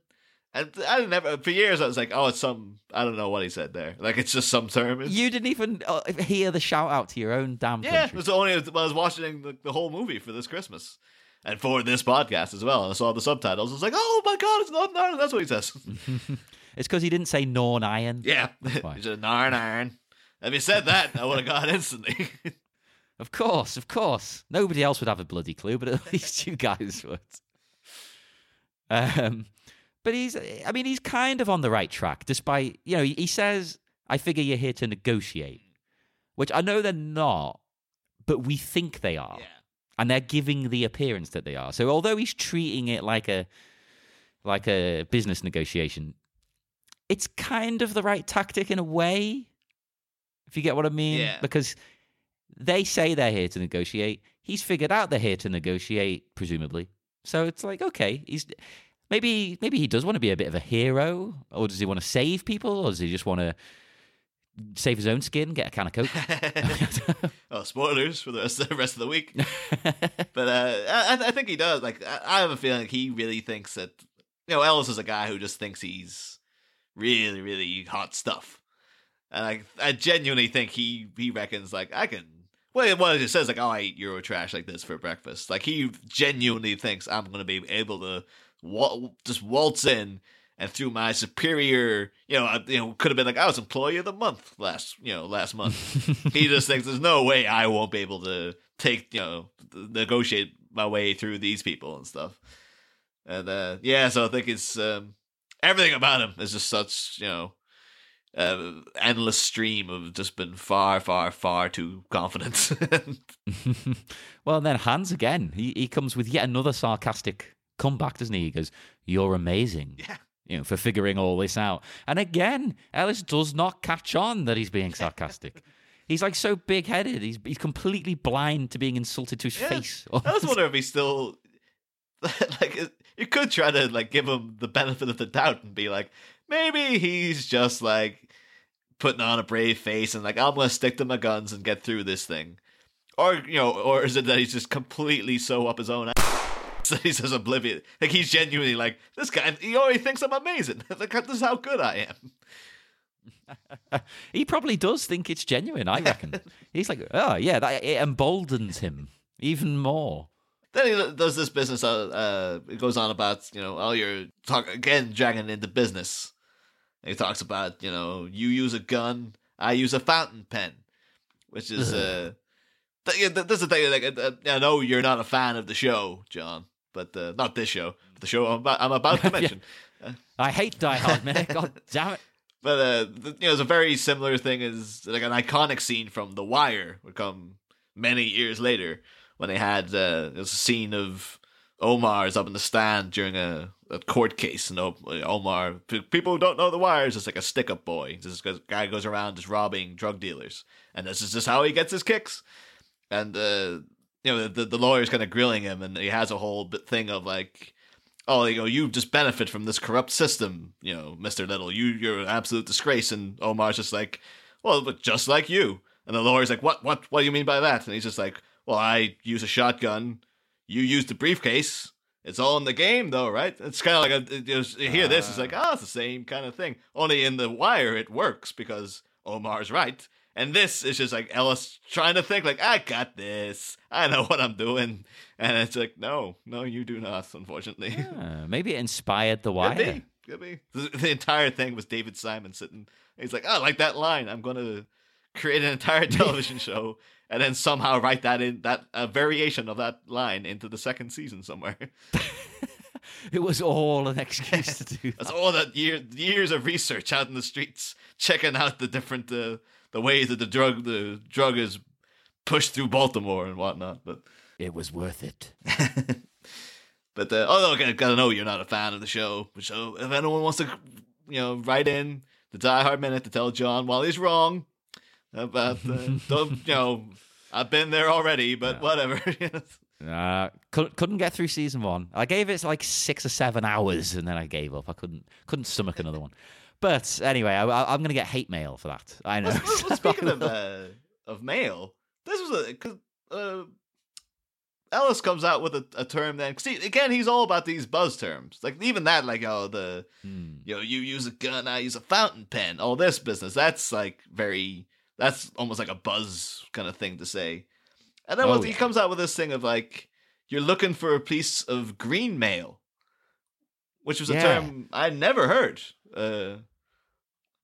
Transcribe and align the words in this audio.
And 0.54 0.70
I 0.86 1.06
never 1.06 1.38
for 1.38 1.50
years 1.50 1.80
I 1.80 1.86
was 1.86 1.96
like, 1.96 2.10
oh, 2.12 2.26
it's 2.26 2.38
some 2.38 2.78
I 2.92 3.04
don't 3.04 3.16
know 3.16 3.30
what 3.30 3.42
he 3.42 3.48
said 3.48 3.72
there. 3.72 3.94
Like 3.98 4.18
it's 4.18 4.32
just 4.32 4.48
some 4.48 4.68
term. 4.68 5.00
It's- 5.00 5.10
you 5.16 5.30
didn't 5.30 5.46
even 5.48 5.82
uh, 5.86 6.02
hear 6.12 6.50
the 6.50 6.60
shout 6.60 6.90
out 6.90 7.08
to 7.10 7.20
your 7.20 7.32
own 7.32 7.56
damn 7.56 7.82
yeah, 7.82 7.90
it 7.90 7.98
country. 8.00 8.16
was 8.16 8.28
only 8.28 8.54
when 8.60 8.76
I 8.76 8.84
was 8.84 8.92
watching 8.94 9.42
the, 9.42 9.56
the 9.62 9.72
whole 9.72 9.88
movie 9.90 10.18
for 10.18 10.32
this 10.32 10.46
Christmas 10.46 10.98
and 11.44 11.58
for 11.60 11.82
this 11.82 12.02
podcast 12.02 12.52
as 12.54 12.62
well. 12.62 12.90
I 12.90 12.92
saw 12.92 13.12
the 13.12 13.20
subtitles. 13.22 13.70
I 13.70 13.74
was 13.74 13.82
like, 13.82 13.94
oh 13.96 14.22
my 14.26 14.36
god, 14.36 14.60
it's 14.60 14.70
Northern 14.70 14.96
Ireland. 14.96 15.20
That's 15.20 15.32
what 15.32 15.42
he 15.42 15.48
says. 15.48 15.72
It's 16.74 16.88
because 16.88 17.02
he 17.02 17.10
didn't 17.10 17.28
say 17.28 17.44
Norn 17.44 17.82
Iron. 17.82 18.22
yeah, 18.24 18.48
he's 18.94 19.04
a 19.04 19.16
Northern 19.18 19.52
Iron. 19.52 19.98
If 20.40 20.54
he 20.54 20.58
said 20.58 20.86
that, 20.86 21.10
I 21.14 21.26
would 21.26 21.36
have 21.36 21.46
got 21.46 21.68
it 21.68 21.74
instantly. 21.74 22.28
Of 23.18 23.30
course, 23.30 23.76
of 23.76 23.86
course. 23.86 24.42
Nobody 24.50 24.82
else 24.82 24.98
would 24.98 25.06
have 25.08 25.20
a 25.20 25.24
bloody 25.24 25.54
clue, 25.54 25.76
but 25.78 25.88
at 25.88 26.04
least 26.12 26.44
you 26.46 26.56
guys 26.56 27.04
would. 27.06 27.20
Um, 28.90 29.46
but 30.04 30.14
he's, 30.14 30.36
I 30.66 30.72
mean, 30.72 30.86
he's 30.86 30.98
kind 31.00 31.40
of 31.40 31.48
on 31.48 31.60
the 31.60 31.70
right 31.70 31.90
track, 31.90 32.24
despite, 32.24 32.80
you 32.84 32.96
know, 32.96 33.02
he, 33.02 33.14
he 33.14 33.26
says, 33.26 33.78
I 34.08 34.18
figure 34.18 34.42
you're 34.42 34.56
here 34.56 34.72
to 34.74 34.86
negotiate, 34.86 35.60
which 36.34 36.50
I 36.52 36.60
know 36.60 36.82
they're 36.82 36.92
not, 36.92 37.60
but 38.26 38.46
we 38.46 38.56
think 38.56 39.00
they 39.00 39.16
are. 39.16 39.36
yeah. 39.38 39.46
And 39.98 40.10
they're 40.10 40.20
giving 40.20 40.70
the 40.70 40.84
appearance 40.84 41.28
that 41.30 41.44
they 41.44 41.54
are. 41.54 41.72
So 41.72 41.88
although 41.88 42.16
he's 42.16 42.34
treating 42.34 42.88
it 42.88 43.04
like 43.04 43.28
a, 43.28 43.46
like 44.44 44.66
a 44.66 45.04
business 45.10 45.44
negotiation, 45.44 46.14
it's 47.08 47.26
kind 47.26 47.82
of 47.82 47.94
the 47.94 48.02
right 48.02 48.26
tactic 48.26 48.70
in 48.70 48.78
a 48.78 48.82
way, 48.82 49.46
if 50.48 50.56
you 50.56 50.62
get 50.62 50.74
what 50.74 50.86
I 50.86 50.88
mean. 50.88 51.20
Yeah. 51.20 51.36
Because 51.40 51.76
they 52.56 52.84
say 52.84 53.14
they're 53.14 53.30
here 53.30 53.48
to 53.48 53.58
negotiate. 53.58 54.22
He's 54.40 54.62
figured 54.62 54.90
out 54.90 55.10
they're 55.10 55.18
here 55.18 55.36
to 55.36 55.48
negotiate, 55.48 56.34
presumably. 56.34 56.88
So 57.24 57.44
it's 57.46 57.62
like, 57.62 57.82
okay, 57.82 58.24
he's 58.26 58.46
maybe 59.12 59.58
maybe 59.60 59.78
he 59.78 59.86
does 59.86 60.04
want 60.04 60.16
to 60.16 60.20
be 60.20 60.30
a 60.30 60.36
bit 60.36 60.48
of 60.48 60.54
a 60.54 60.58
hero, 60.58 61.34
or 61.52 61.68
does 61.68 61.78
he 61.78 61.86
want 61.86 62.00
to 62.00 62.06
save 62.06 62.44
people, 62.44 62.86
or 62.86 62.90
does 62.90 62.98
he 62.98 63.08
just 63.08 63.26
want 63.26 63.40
to 63.40 63.54
save 64.74 64.96
his 64.96 65.06
own 65.06 65.20
skin, 65.20 65.52
get 65.52 65.68
a 65.68 65.70
can 65.70 65.86
of 65.86 65.92
coke? 65.92 67.30
oh, 67.50 67.62
spoilers 67.62 68.20
for 68.22 68.32
the 68.32 68.40
rest, 68.76 68.94
of 68.94 68.98
the 68.98 69.06
week. 69.06 69.34
but 70.32 70.48
uh, 70.48 70.74
I, 70.88 71.18
I 71.26 71.30
think 71.30 71.48
he 71.48 71.56
does. 71.56 71.82
Like, 71.82 72.02
I, 72.04 72.40
have 72.40 72.50
a 72.50 72.56
feeling 72.56 72.86
he 72.86 73.10
really 73.10 73.40
thinks 73.40 73.74
that 73.74 73.90
you 74.48 74.56
know 74.56 74.62
Ellis 74.62 74.88
is 74.88 74.98
a 74.98 75.04
guy 75.04 75.28
who 75.28 75.38
just 75.38 75.58
thinks 75.58 75.82
he's 75.82 76.38
really, 76.96 77.42
really 77.42 77.84
hot 77.84 78.14
stuff, 78.14 78.60
and 79.30 79.44
I, 79.44 79.60
I 79.80 79.92
genuinely 79.92 80.48
think 80.48 80.70
he 80.70 81.08
he 81.16 81.30
reckons 81.30 81.72
like 81.72 81.90
I 81.92 82.06
can. 82.06 82.24
Well, 82.74 82.96
what 82.96 83.20
he 83.20 83.28
says 83.28 83.48
like, 83.48 83.58
"Oh, 83.58 83.68
I 83.68 83.80
eat 83.80 83.98
Euro 83.98 84.22
trash 84.22 84.54
like 84.54 84.64
this 84.64 84.82
for 84.82 84.96
breakfast." 84.96 85.50
Like 85.50 85.62
he 85.62 85.90
genuinely 86.08 86.74
thinks 86.74 87.06
I'm 87.06 87.24
going 87.24 87.38
to 87.38 87.44
be 87.44 87.62
able 87.68 88.00
to 88.00 88.24
just 89.24 89.42
waltz 89.42 89.84
in 89.84 90.20
and 90.58 90.70
through 90.70 90.90
my 90.90 91.12
superior, 91.12 92.12
you 92.28 92.38
know, 92.38 92.44
I, 92.44 92.62
you 92.66 92.78
know, 92.78 92.92
could 92.92 93.10
have 93.10 93.16
been 93.16 93.26
like 93.26 93.36
I 93.36 93.46
was 93.46 93.58
employee 93.58 93.96
of 93.96 94.04
the 94.04 94.12
month 94.12 94.54
last, 94.58 94.96
you 95.02 95.12
know, 95.12 95.26
last 95.26 95.54
month. 95.54 95.74
he 96.32 96.48
just 96.48 96.66
thinks 96.66 96.86
there's 96.86 97.00
no 97.00 97.24
way 97.24 97.46
I 97.46 97.66
won't 97.66 97.90
be 97.90 97.98
able 97.98 98.20
to 98.20 98.54
take, 98.78 99.12
you 99.14 99.20
know, 99.20 99.50
negotiate 99.74 100.54
my 100.70 100.86
way 100.86 101.14
through 101.14 101.38
these 101.38 101.62
people 101.62 101.96
and 101.96 102.06
stuff. 102.06 102.38
And 103.26 103.48
uh 103.48 103.78
yeah, 103.82 104.08
so 104.08 104.24
I 104.24 104.28
think 104.28 104.48
it's 104.48 104.78
um 104.78 105.14
everything 105.62 105.94
about 105.94 106.20
him 106.20 106.34
is 106.38 106.52
just 106.52 106.68
such, 106.68 107.18
you 107.18 107.26
know, 107.26 107.52
uh, 108.36 108.72
endless 108.96 109.38
stream 109.38 109.90
of 109.90 110.14
just 110.14 110.36
been 110.36 110.54
far, 110.54 111.00
far, 111.00 111.30
far 111.30 111.68
too 111.68 112.04
confident. 112.10 112.72
well, 114.44 114.60
then 114.60 114.76
Hans 114.76 115.12
again. 115.12 115.52
He 115.54 115.72
he 115.76 115.88
comes 115.88 116.16
with 116.16 116.28
yet 116.28 116.44
another 116.44 116.72
sarcastic 116.72 117.51
comeback, 117.78 118.18
doesn't 118.18 118.34
he? 118.34 118.42
He 118.44 118.50
goes, 118.50 118.70
"You're 119.04 119.34
amazing." 119.34 119.94
yeah. 119.98 120.16
You 120.46 120.58
know, 120.58 120.64
for 120.64 120.76
figuring 120.76 121.18
all 121.18 121.38
this 121.38 121.56
out. 121.56 121.82
And 122.06 122.18
again, 122.18 122.74
Ellis 122.92 123.22
does 123.22 123.54
not 123.54 123.80
catch 123.80 124.14
on 124.16 124.44
that 124.46 124.56
he's 124.56 124.70
being 124.70 124.92
sarcastic. 124.92 125.62
he's 126.08 126.20
like 126.20 126.34
so 126.34 126.56
big 126.56 126.86
headed. 126.86 127.22
He's 127.22 127.38
he's 127.44 127.58
completely 127.58 128.14
blind 128.14 128.70
to 128.72 128.78
being 128.78 128.96
insulted 128.96 129.38
to 129.40 129.46
his 129.46 129.60
Yeah. 129.60 129.68
face. 129.68 130.04
I 130.12 130.32
was 130.32 130.44
wondering 130.44 130.68
if 130.68 130.74
he 130.74 130.82
still 130.82 131.38
like 132.60 132.78
you 133.16 133.26
could 133.26 133.50
try 133.50 133.70
to 133.70 133.88
like 133.88 134.10
give 134.10 134.28
him 134.28 134.56
the 134.58 134.68
benefit 134.68 135.08
of 135.08 135.16
the 135.16 135.26
doubt 135.26 135.62
and 135.64 135.74
be 135.74 135.88
like, 135.88 136.10
maybe 136.48 136.98
he's 136.98 137.46
just 137.46 137.80
like 137.80 138.18
putting 138.98 139.20
on 139.20 139.38
a 139.38 139.42
brave 139.44 139.78
face 139.78 140.14
and 140.14 140.22
like 140.24 140.38
I'm 140.38 140.54
gonna 140.54 140.68
stick 140.68 140.96
to 140.98 141.04
my 141.04 141.16
guns 141.16 141.52
and 141.52 141.64
get 141.64 141.82
through 141.82 142.04
this 142.04 142.26
thing, 142.26 142.58
or 143.16 143.34
you 143.34 143.54
know, 143.54 143.70
or 143.72 144.04
is 144.04 144.16
it 144.16 144.26
that 144.26 144.38
he's 144.38 144.52
just 144.52 144.70
completely 144.70 145.38
so 145.38 145.66
up 145.68 145.78
his 145.78 145.88
own 145.88 146.12
ass 146.16 146.51
that 146.92 147.02
he's 147.02 147.18
just 147.18 147.34
oblivious? 147.34 147.82
Like 148.00 148.10
he's 148.10 148.30
genuinely 148.30 148.74
like 148.74 148.98
this 149.16 149.30
guy. 149.30 149.50
He 149.60 149.76
already 149.76 149.98
thinks 149.98 150.22
I'm 150.22 150.32
amazing. 150.32 150.82
like 150.98 151.10
this 151.10 151.36
is 151.36 151.40
how 151.40 151.56
good 151.56 151.80
I 151.80 152.06
am. 152.08 152.32
he 154.32 154.44
probably 154.44 154.76
does 154.76 155.06
think 155.06 155.28
it's 155.28 155.44
genuine, 155.44 155.88
I 155.88 156.00
reckon. 156.00 156.34
he's 156.72 156.88
like, 156.88 157.06
oh, 157.12 157.36
yeah, 157.36 157.58
that, 157.58 157.84
it 157.84 158.00
emboldens 158.00 158.78
him 158.78 159.08
even 159.38 159.76
more. 159.76 160.28
then 160.72 160.86
he 160.86 161.16
does 161.16 161.36
this 161.36 161.48
business. 161.48 161.84
Uh, 161.84 162.08
uh, 162.08 162.60
it 162.72 162.78
goes 162.78 162.96
on 162.96 163.10
about 163.10 163.50
you 163.52 163.60
know, 163.60 163.78
oh, 163.78 163.92
you're 163.92 164.26
talk 164.46 164.72
again, 164.72 165.10
dragging 165.12 165.50
into 165.50 165.68
business. 165.68 166.32
And 167.02 167.10
he 167.10 167.16
talks 167.16 167.40
about 167.40 167.82
you 167.82 167.90
know, 167.90 168.28
you 168.30 168.48
use 168.48 168.74
a 168.74 168.78
gun, 168.78 169.34
I 169.58 169.72
use 169.72 169.92
a 169.92 170.00
fountain 170.00 170.46
pen, 170.48 170.72
which 171.50 171.70
is 171.70 171.92
uh, 171.92 172.32
th- 173.04 173.20
yeah, 173.20 173.28
th- 173.28 173.46
this 173.46 173.60
is 173.60 173.68
the 173.68 173.74
thing. 173.74 173.90
Like, 173.90 174.18
uh, 174.18 174.32
I 174.46 174.58
know 174.58 174.80
you're 174.80 175.02
not 175.02 175.20
a 175.20 175.24
fan 175.24 175.56
of 175.56 175.66
the 175.66 175.74
show, 175.74 176.24
John, 176.30 176.66
but 176.92 177.16
uh, 177.16 177.32
not 177.36 177.54
this 177.54 177.68
show, 177.68 177.94
the 178.20 178.26
show 178.26 178.46
I'm 178.46 178.60
about, 178.60 178.80
I'm 178.80 178.92
about 178.92 179.20
to 179.20 179.30
mention. 179.38 179.62
I 180.38 180.50
hate 180.50 180.78
Die 180.78 180.96
Hard, 180.96 181.24
man. 181.24 181.46
God 181.52 181.72
damn 181.90 182.14
it. 182.14 182.20
But 182.62 182.78
uh, 182.78 183.06
you 183.24 183.34
know, 183.40 183.52
it's 183.52 183.60
a 183.60 183.64
very 183.64 183.96
similar 183.96 184.38
thing 184.38 184.62
as 184.62 185.06
like 185.06 185.22
an 185.22 185.32
iconic 185.32 185.80
scene 185.80 186.08
from 186.08 186.34
The 186.34 186.44
Wire 186.44 186.98
would 187.02 187.14
come 187.14 187.56
many 187.96 188.22
years 188.22 188.60
later 188.60 189.00
when 189.36 189.48
they 189.48 189.58
had 189.58 189.94
uh, 189.94 190.30
it 190.34 190.38
was 190.38 190.52
a 190.52 190.56
scene 190.56 190.94
of 190.94 191.40
Omar's 191.80 192.36
up 192.36 192.46
in 192.46 192.52
the 192.52 192.60
stand 192.60 193.10
during 193.10 193.36
a, 193.36 193.70
a 193.90 193.98
court 193.98 194.36
case, 194.36 194.70
and 194.70 194.78
Omar. 194.78 195.74
People 196.10 196.34
who 196.34 196.38
don't 196.38 196.56
know 196.56 196.70
The 196.70 196.78
Wire 196.78 197.06
is 197.06 197.14
just 197.14 197.26
like 197.26 197.36
a 197.36 197.42
stick-up 197.42 197.84
boy. 197.84 198.18
This 198.22 198.40
guy 198.68 198.86
goes 198.86 199.04
around 199.04 199.34
just 199.34 199.48
robbing 199.48 199.96
drug 199.96 200.20
dealers, 200.20 200.64
and 200.94 201.06
this 201.08 201.20
is 201.20 201.32
just 201.32 201.48
how 201.48 201.64
he 201.64 201.72
gets 201.72 201.90
his 201.90 202.04
kicks. 202.04 202.44
And 203.10 203.36
uh, 203.36 203.80
you 204.24 204.32
know, 204.32 204.48
the 204.48 204.64
the 204.64 204.78
lawyer's 204.78 205.10
kind 205.10 205.22
of 205.22 205.30
grilling 205.30 205.62
him, 205.62 205.82
and 205.82 205.96
he 205.96 206.08
has 206.08 206.30
a 206.30 206.38
whole 206.38 206.64
bit 206.64 206.88
thing 206.88 207.10
of 207.10 207.24
like 207.24 207.74
oh, 208.28 208.44
you 208.44 208.58
know, 208.58 208.64
you 208.64 208.88
just 208.88 209.10
benefit 209.10 209.48
from 209.50 209.64
this 209.64 209.78
corrupt 209.78 210.10
system, 210.10 210.74
you 210.80 210.94
know, 210.94 211.16
Mister 211.18 211.46
Little. 211.46 211.72
You 211.72 211.86
you're 211.86 212.20
an 212.20 212.28
absolute 212.28 212.66
disgrace. 212.66 213.12
And 213.12 213.38
Omar's 213.42 213.76
just 213.76 213.92
like, 213.92 214.20
well, 214.62 214.82
but 214.82 215.02
just 215.02 215.28
like 215.28 215.48
you. 215.48 215.80
And 216.06 216.16
the 216.16 216.22
lawyer's 216.22 216.50
like, 216.50 216.62
what 216.62 216.84
what 216.84 217.04
what 217.10 217.20
do 217.20 217.24
you 217.24 217.32
mean 217.32 217.44
by 217.44 217.60
that? 217.60 217.86
And 217.86 217.94
he's 217.94 218.04
just 218.04 218.18
like, 218.18 218.40
well, 218.66 218.78
I 218.78 219.16
use 219.22 219.42
a 219.42 219.48
shotgun. 219.48 220.20
You 220.66 220.82
use 220.82 221.06
the 221.06 221.14
briefcase. 221.14 221.90
It's 222.24 222.38
all 222.38 222.56
in 222.56 222.64
the 222.64 222.72
game, 222.72 223.10
though, 223.10 223.28
right? 223.28 223.56
It's 223.58 223.82
kind 223.82 223.96
of 223.96 224.02
like 224.02 224.30
a 224.30 224.52
you, 224.52 224.64
you 224.78 224.88
hear 224.88 225.08
this, 225.08 225.28
it's 225.28 225.38
like, 225.38 225.52
oh, 225.52 225.72
it's 225.72 225.80
the 225.80 225.88
same 225.88 226.24
kind 226.24 226.46
of 226.46 226.54
thing. 226.54 226.76
Only 226.94 227.24
in 227.24 227.36
the 227.36 227.50
wire, 227.50 227.96
it 227.96 228.10
works 228.10 228.52
because 228.52 229.02
Omar's 229.26 229.72
right. 229.72 230.06
And 230.34 230.54
this 230.54 230.84
is 230.84 230.96
just 230.96 231.12
like 231.12 231.28
Ellis 231.30 231.78
trying 231.90 232.14
to 232.14 232.22
think, 232.22 232.44
like, 232.44 232.60
I 232.60 232.78
got 232.78 233.16
this. 233.16 233.76
I 233.90 234.08
know 234.08 234.24
what 234.24 234.40
I'm 234.40 234.54
doing. 234.54 235.04
And 235.38 235.56
it's 235.58 235.76
like, 235.76 235.94
no, 235.98 236.36
no, 236.46 236.62
you 236.62 236.84
do 236.84 237.00
not, 237.00 237.32
unfortunately. 237.34 237.94
Ah, 238.16 238.44
maybe 238.48 238.74
it 238.74 238.80
inspired 238.80 239.42
The 239.42 239.50
Could 239.50 239.56
Wire. 239.56 239.74
be. 239.76 240.02
Could 240.26 240.40
be. 240.40 240.60
The, 240.72 240.88
the 240.96 241.10
entire 241.10 241.50
thing 241.50 241.74
was 241.74 241.84
David 241.84 242.16
Simon 242.16 242.54
sitting. 242.54 242.86
He's 243.18 243.32
like, 243.32 243.44
oh, 243.46 243.56
I 243.56 243.58
like 243.58 243.78
that 243.78 243.96
line. 243.96 244.28
I'm 244.28 244.40
going 244.40 244.56
to 244.56 244.86
create 245.34 245.62
an 245.62 245.70
entire 245.72 246.06
television 246.06 246.58
show 246.58 246.98
and 247.28 247.42
then 247.42 247.54
somehow 247.54 248.00
write 248.00 248.22
that 248.22 248.40
in, 248.40 248.62
that 248.62 248.84
a 248.94 249.06
variation 249.06 249.68
of 249.68 249.76
that 249.78 250.00
line 250.06 250.46
into 250.46 250.68
the 250.68 250.78
second 250.78 251.10
season 251.10 251.42
somewhere. 251.42 251.76
It 253.32 253.40
was 253.40 253.60
all 253.60 254.08
an 254.08 254.18
excuse 254.18 254.78
to 254.78 254.84
do 254.84 255.12
That's 255.12 255.30
all 255.30 255.52
that 255.52 255.74
year, 255.74 256.02
years 256.14 256.50
of 256.52 256.66
research 256.66 257.12
out 257.12 257.28
in 257.28 257.34
the 257.34 257.42
streets, 257.42 257.94
checking 258.16 258.56
out 258.56 258.78
the 258.78 258.86
different, 258.86 259.30
uh, 259.32 259.58
the 259.92 260.00
way 260.00 260.24
that 260.24 260.38
the 260.38 260.46
drug, 260.46 260.84
the 260.84 261.20
drug 261.28 261.56
is 261.58 261.78
pushed 262.44 262.74
through 262.74 262.88
Baltimore 262.88 263.46
and 263.46 263.56
whatnot. 263.56 264.00
But 264.04 264.20
It 264.58 264.74
was 264.74 264.92
worth 264.92 265.22
it. 265.22 265.54
But 267.14 267.32
uh, 267.32 267.46
although 267.48 267.74
I 267.74 267.92
gotta 267.92 268.16
know 268.16 268.30
you're 268.30 268.44
not 268.44 268.60
a 268.60 268.64
fan 268.64 268.94
of 268.94 269.00
the 269.00 269.06
show, 269.06 269.50
so 269.60 269.96
if 269.98 270.10
anyone 270.10 270.42
wants 270.42 270.58
to, 270.58 270.68
you 271.28 271.40
know, 271.40 271.56
write 271.56 271.88
in 271.88 272.22
the 272.52 272.58
Die 272.58 272.82
Hard 272.82 273.00
Minute 273.00 273.24
to 273.24 273.30
tell 273.30 273.50
John 273.50 273.86
while 273.86 274.02
he's 274.02 274.18
wrong 274.18 274.64
about, 275.34 275.78
uh, 275.88 276.08
don't, 276.28 276.66
you 276.66 276.74
know, 276.74 277.04
I've 277.52 277.68
been 277.70 277.90
there 277.90 278.10
already, 278.10 278.54
but 278.54 278.80
whatever. 278.80 279.20
Uh, 280.02 280.48
couldn't, 280.72 280.96
couldn't 280.96 281.18
get 281.18 281.32
through 281.32 281.46
season 281.46 281.80
one. 281.80 282.08
I 282.12 282.26
gave 282.26 282.50
it 282.50 282.64
like 282.64 282.82
six 282.82 283.24
or 283.24 283.28
seven 283.28 283.64
hours, 283.64 284.16
and 284.16 284.26
then 284.26 284.36
I 284.36 284.46
gave 284.46 284.74
up. 284.74 284.88
I 284.88 284.94
couldn't 284.94 285.28
couldn't 285.46 285.66
stomach 285.66 286.00
another 286.00 286.18
one. 286.18 286.32
But 286.82 287.20
anyway, 287.22 287.52
I, 287.52 287.62
I'm 287.94 288.00
going 288.00 288.08
to 288.08 288.14
get 288.14 288.26
hate 288.26 288.50
mail 288.50 288.76
for 288.76 288.88
that. 288.88 289.16
I 289.24 289.40
know. 289.40 289.48
well, 289.50 289.82
well, 289.88 289.96
speaking 289.96 290.28
of 290.28 290.42
uh, 290.42 290.88
of 291.26 291.42
mail, 291.42 291.94
this 292.26 292.38
was 292.50 292.68
a 292.68 292.74
cause, 292.74 292.98
uh, 293.30 293.62
Ellis 294.90 295.22
comes 295.22 295.42
out 295.42 295.62
with 295.62 295.74
a, 295.74 295.86
a 295.96 296.04
term 296.04 296.36
then. 296.36 296.58
See, 296.58 296.76
again, 296.76 297.10
he's 297.10 297.26
all 297.28 297.44
about 297.44 297.64
these 297.64 297.86
buzz 297.86 298.18
terms. 298.18 298.58
Like 298.62 298.82
even 298.82 299.04
that, 299.04 299.24
like 299.24 299.42
oh 299.44 299.68
the 299.68 300.04
Hmm. 300.22 300.56
you 300.64 300.74
know, 300.74 300.82
you 300.82 301.00
use 301.00 301.26
a 301.26 301.30
gun, 301.30 301.66
I 301.66 301.78
use 301.78 301.96
a 301.96 302.00
fountain 302.00 302.46
pen. 302.50 302.78
All 302.80 302.96
this 302.96 303.18
business. 303.18 303.54
That's 303.54 303.90
like 303.92 304.20
very. 304.30 304.86
That's 305.18 305.50
almost 305.56 305.78
like 305.78 305.88
a 305.88 305.94
buzz 305.94 306.64
kind 306.72 306.88
of 306.88 306.96
thing 306.96 307.18
to 307.18 307.26
say. 307.26 307.66
And 308.28 308.38
then 308.40 308.48
Oh, 308.48 308.60
he 308.60 308.70
yeah. 308.70 308.76
comes 308.76 308.96
out 308.96 309.08
with 309.08 309.18
this 309.18 309.36
thing 309.36 309.52
of 309.52 309.62
like, 309.62 310.08
you're 310.48 310.60
looking 310.60 310.94
for 310.94 311.14
a 311.14 311.20
piece 311.20 311.62
of 311.62 311.96
green 311.96 312.38
mail, 312.38 312.80
which 314.02 314.20
was 314.20 314.30
a 314.30 314.34
term 314.40 314.88
I 314.92 315.10
never 315.10 315.46
heard. 315.48 315.80
Uh, 316.14 316.56